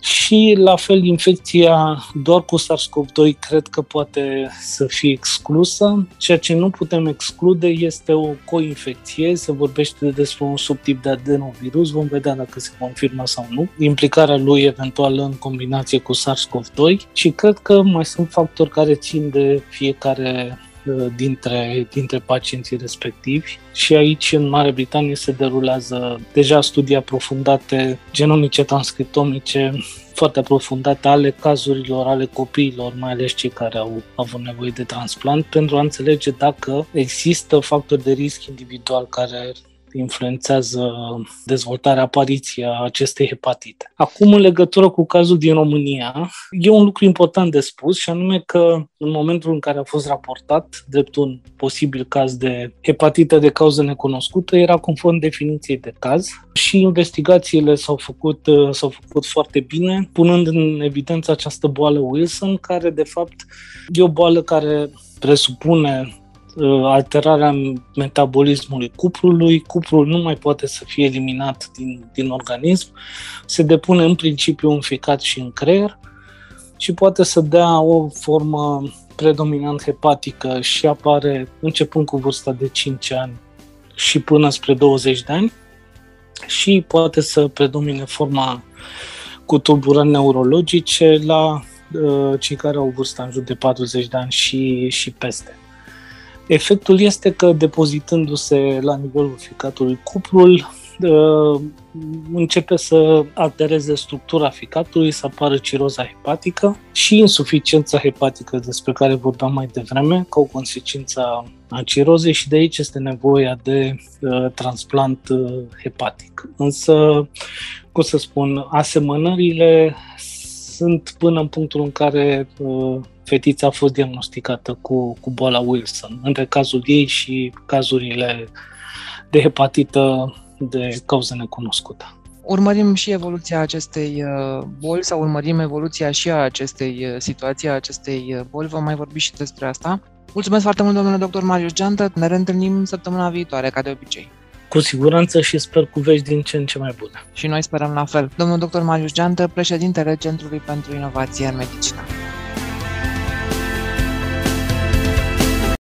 Și 0.00 0.54
la 0.58 0.76
fel, 0.76 1.04
infecția 1.04 2.04
doar 2.22 2.44
cu 2.44 2.58
SARS-CoV-2 2.58 3.38
cred 3.48 3.66
că 3.66 3.82
poate 3.82 4.50
să 4.60 4.86
fie 4.86 5.10
exclusă. 5.10 6.06
Ceea 6.16 6.38
ce 6.38 6.54
nu 6.54 6.70
putem 6.70 7.06
exclude 7.06 7.66
este 7.66 8.12
o 8.12 8.28
coinfecție, 8.44 9.36
se 9.36 9.52
vorbește 9.52 10.10
despre 10.10 10.44
un 10.44 10.56
subtip 10.56 11.02
de 11.02 11.10
adenovirus, 11.10 11.90
vom 11.90 12.06
vedea 12.06 12.34
dacă 12.34 12.60
se 12.60 12.70
confirmă 12.78 13.26
sau 13.26 13.46
nu, 13.50 13.68
implicarea 13.78 14.36
lui 14.36 14.62
eventual 14.62 15.18
în 15.18 15.32
combinație 15.32 15.98
cu 15.98 16.12
SARS-CoV-2 16.14 17.12
și 17.12 17.30
cred 17.30 17.58
că 17.58 17.82
mai 17.82 18.04
sunt 18.04 18.30
factori 18.30 18.70
care 18.70 18.94
țin 18.94 19.30
de 19.30 19.62
fiecare 19.68 20.58
Uh, 20.60 20.69
dintre, 21.16 21.86
dintre 21.90 22.18
pacienții 22.18 22.76
respectivi. 22.76 23.58
Și 23.72 23.94
aici 23.94 24.32
în 24.32 24.48
Marea 24.48 24.72
Britanie 24.72 25.14
se 25.14 25.32
derulează 25.32 26.20
deja 26.32 26.60
studii 26.60 26.96
aprofundate 26.96 27.98
genomice, 28.12 28.64
transcriptomice 28.64 29.72
foarte 30.14 30.38
aprofundate 30.38 31.08
ale 31.08 31.30
cazurilor, 31.30 32.06
ale 32.06 32.26
copiilor, 32.26 32.92
mai 32.98 33.10
ales 33.10 33.32
cei 33.32 33.50
care 33.50 33.78
au 33.78 34.02
avut 34.14 34.40
nevoie 34.40 34.70
de 34.70 34.84
transplant, 34.84 35.44
pentru 35.44 35.76
a 35.76 35.80
înțelege 35.80 36.30
dacă 36.30 36.86
există 36.92 37.58
factori 37.58 38.02
de 38.02 38.12
risc 38.12 38.46
individual 38.46 39.06
care 39.06 39.52
influențează 39.92 40.92
dezvoltarea, 41.44 42.02
apariția 42.02 42.80
acestei 42.82 43.26
hepatite. 43.26 43.92
Acum, 43.94 44.32
în 44.32 44.40
legătură 44.40 44.88
cu 44.88 45.06
cazul 45.06 45.38
din 45.38 45.54
România, 45.54 46.30
e 46.50 46.70
un 46.70 46.84
lucru 46.84 47.04
important 47.04 47.50
de 47.50 47.60
spus 47.60 47.98
și 47.98 48.10
anume 48.10 48.42
că 48.46 48.82
în 48.96 49.10
momentul 49.10 49.52
în 49.52 49.60
care 49.60 49.78
a 49.78 49.84
fost 49.84 50.06
raportat 50.06 50.84
drept 50.88 51.16
un 51.16 51.40
posibil 51.56 52.04
caz 52.04 52.36
de 52.36 52.74
hepatită 52.82 53.38
de 53.38 53.50
cauză 53.50 53.82
necunoscută, 53.82 54.56
era 54.56 54.76
conform 54.76 55.18
definiției 55.18 55.78
de 55.78 55.92
caz 55.98 56.28
și 56.52 56.80
investigațiile 56.80 57.74
s-au 57.74 57.96
făcut, 57.96 58.46
s-au 58.70 58.88
făcut 58.88 59.26
foarte 59.26 59.60
bine, 59.60 60.08
punând 60.12 60.46
în 60.46 60.80
evidență 60.80 61.30
această 61.30 61.66
boală 61.66 61.98
Wilson, 61.98 62.56
care 62.56 62.90
de 62.90 63.04
fapt 63.04 63.34
e 63.88 64.02
o 64.02 64.08
boală 64.08 64.42
care 64.42 64.90
presupune 65.18 66.14
Uh, 66.14 66.19
alterarea 66.84 67.54
metabolismului 67.96 68.92
cuprului, 68.96 69.60
cuprul 69.60 70.06
nu 70.06 70.18
mai 70.18 70.34
poate 70.34 70.66
să 70.66 70.84
fie 70.86 71.04
eliminat 71.04 71.70
din, 71.76 72.10
din 72.12 72.30
organism, 72.30 72.88
se 73.46 73.62
depune 73.62 74.04
în 74.04 74.14
principiu 74.14 74.70
în 74.70 74.80
ficat 74.80 75.20
și 75.20 75.40
în 75.40 75.52
creier 75.52 75.98
și 76.76 76.94
poate 76.94 77.22
să 77.22 77.40
dea 77.40 77.80
o 77.80 78.08
formă 78.08 78.82
predominant 79.14 79.82
hepatică 79.82 80.60
și 80.60 80.86
apare 80.86 81.48
începând 81.60 82.06
cu 82.06 82.16
vârsta 82.16 82.52
de 82.52 82.68
5 82.68 83.12
ani 83.12 83.32
și 83.94 84.20
până 84.20 84.48
spre 84.48 84.74
20 84.74 85.22
de 85.22 85.32
ani 85.32 85.52
și 86.46 86.84
poate 86.88 87.20
să 87.20 87.46
predomine 87.46 88.04
forma 88.04 88.62
cu 89.44 89.58
tulburări 89.58 90.08
neurologice 90.08 91.20
la 91.24 91.60
uh, 92.02 92.40
cei 92.40 92.56
care 92.56 92.76
au 92.76 92.92
vârsta 92.96 93.22
în 93.22 93.30
jur 93.30 93.42
de 93.42 93.54
40 93.54 94.08
de 94.08 94.16
ani 94.16 94.30
și, 94.30 94.88
și 94.88 95.10
peste. 95.10 95.59
Efectul 96.50 97.00
este 97.00 97.32
că 97.32 97.52
depozitându-se 97.52 98.78
la 98.80 98.96
nivelul 98.96 99.34
ficatului 99.38 100.00
cuprul, 100.04 100.68
uh, 101.00 101.60
începe 102.32 102.76
să 102.76 103.24
altereze 103.34 103.94
structura 103.94 104.48
ficatului, 104.48 105.10
să 105.10 105.26
apară 105.26 105.56
ciroza 105.56 106.06
hepatică 106.06 106.76
și 106.92 107.18
insuficiența 107.18 107.98
hepatică 107.98 108.58
despre 108.58 108.92
care 108.92 109.14
vorbeam 109.14 109.52
mai 109.52 109.66
devreme, 109.72 110.26
ca 110.28 110.40
o 110.40 110.44
consecință 110.44 111.44
a 111.68 111.82
cirozei 111.84 112.32
și 112.32 112.48
de 112.48 112.56
aici 112.56 112.78
este 112.78 112.98
nevoia 112.98 113.58
de 113.62 113.96
uh, 114.20 114.50
transplant 114.54 115.28
uh, 115.28 115.62
hepatic. 115.82 116.48
Însă, 116.56 117.28
cum 117.92 118.02
să 118.02 118.18
spun, 118.18 118.66
asemănările 118.70 119.96
sunt 120.76 121.14
până 121.18 121.40
în 121.40 121.46
punctul 121.46 121.80
în 121.80 121.92
care 121.92 122.48
uh, 122.58 123.00
fetița 123.30 123.66
a 123.66 123.70
fost 123.70 123.92
diagnosticată 123.92 124.78
cu, 124.80 125.16
cu 125.20 125.30
boala 125.30 125.58
Wilson, 125.58 126.20
între 126.22 126.46
cazul 126.46 126.82
ei 126.84 127.06
și 127.06 127.52
cazurile 127.66 128.48
de 129.30 129.40
hepatită 129.40 130.34
de 130.58 131.02
cauză 131.06 131.34
necunoscută. 131.34 132.14
Urmărim 132.42 132.94
și 132.94 133.10
evoluția 133.10 133.60
acestei 133.60 134.24
uh, 134.24 134.64
boli 134.78 135.04
sau 135.04 135.20
urmărim 135.20 135.58
evoluția 135.60 136.10
și 136.10 136.30
a 136.30 136.36
acestei 136.36 137.06
uh, 137.06 137.14
situații, 137.18 137.68
a 137.68 137.72
acestei 137.72 138.34
uh, 138.34 138.40
boli. 138.50 138.68
Vom 138.68 138.84
mai 138.84 138.94
vorbi 138.94 139.18
și 139.18 139.32
despre 139.32 139.66
asta. 139.66 140.00
Mulțumesc 140.32 140.62
foarte 140.62 140.82
mult, 140.82 140.94
domnule 140.94 141.16
doctor 141.16 141.42
Marius 141.42 141.72
Geantă. 141.72 142.12
Ne 142.14 142.26
reîntâlnim 142.26 142.84
săptămâna 142.84 143.30
viitoare, 143.30 143.70
ca 143.70 143.82
de 143.82 143.90
obicei. 143.90 144.28
Cu 144.68 144.80
siguranță 144.80 145.40
și 145.40 145.58
sper 145.58 145.86
cu 145.86 146.00
vești 146.00 146.28
din 146.28 146.42
ce 146.42 146.56
în 146.56 146.66
ce 146.66 146.78
mai 146.78 146.94
bune. 146.98 147.24
Și 147.32 147.46
noi 147.46 147.62
sperăm 147.62 147.92
la 147.92 148.04
fel. 148.04 148.30
Domnul 148.36 148.58
doctor 148.58 148.82
Marius 148.82 149.12
Geantă, 149.12 149.50
președintele 149.54 150.16
Centrului 150.16 150.58
pentru 150.58 150.94
Inovație 150.94 151.46
în 151.46 151.56
Medicină. 151.56 152.00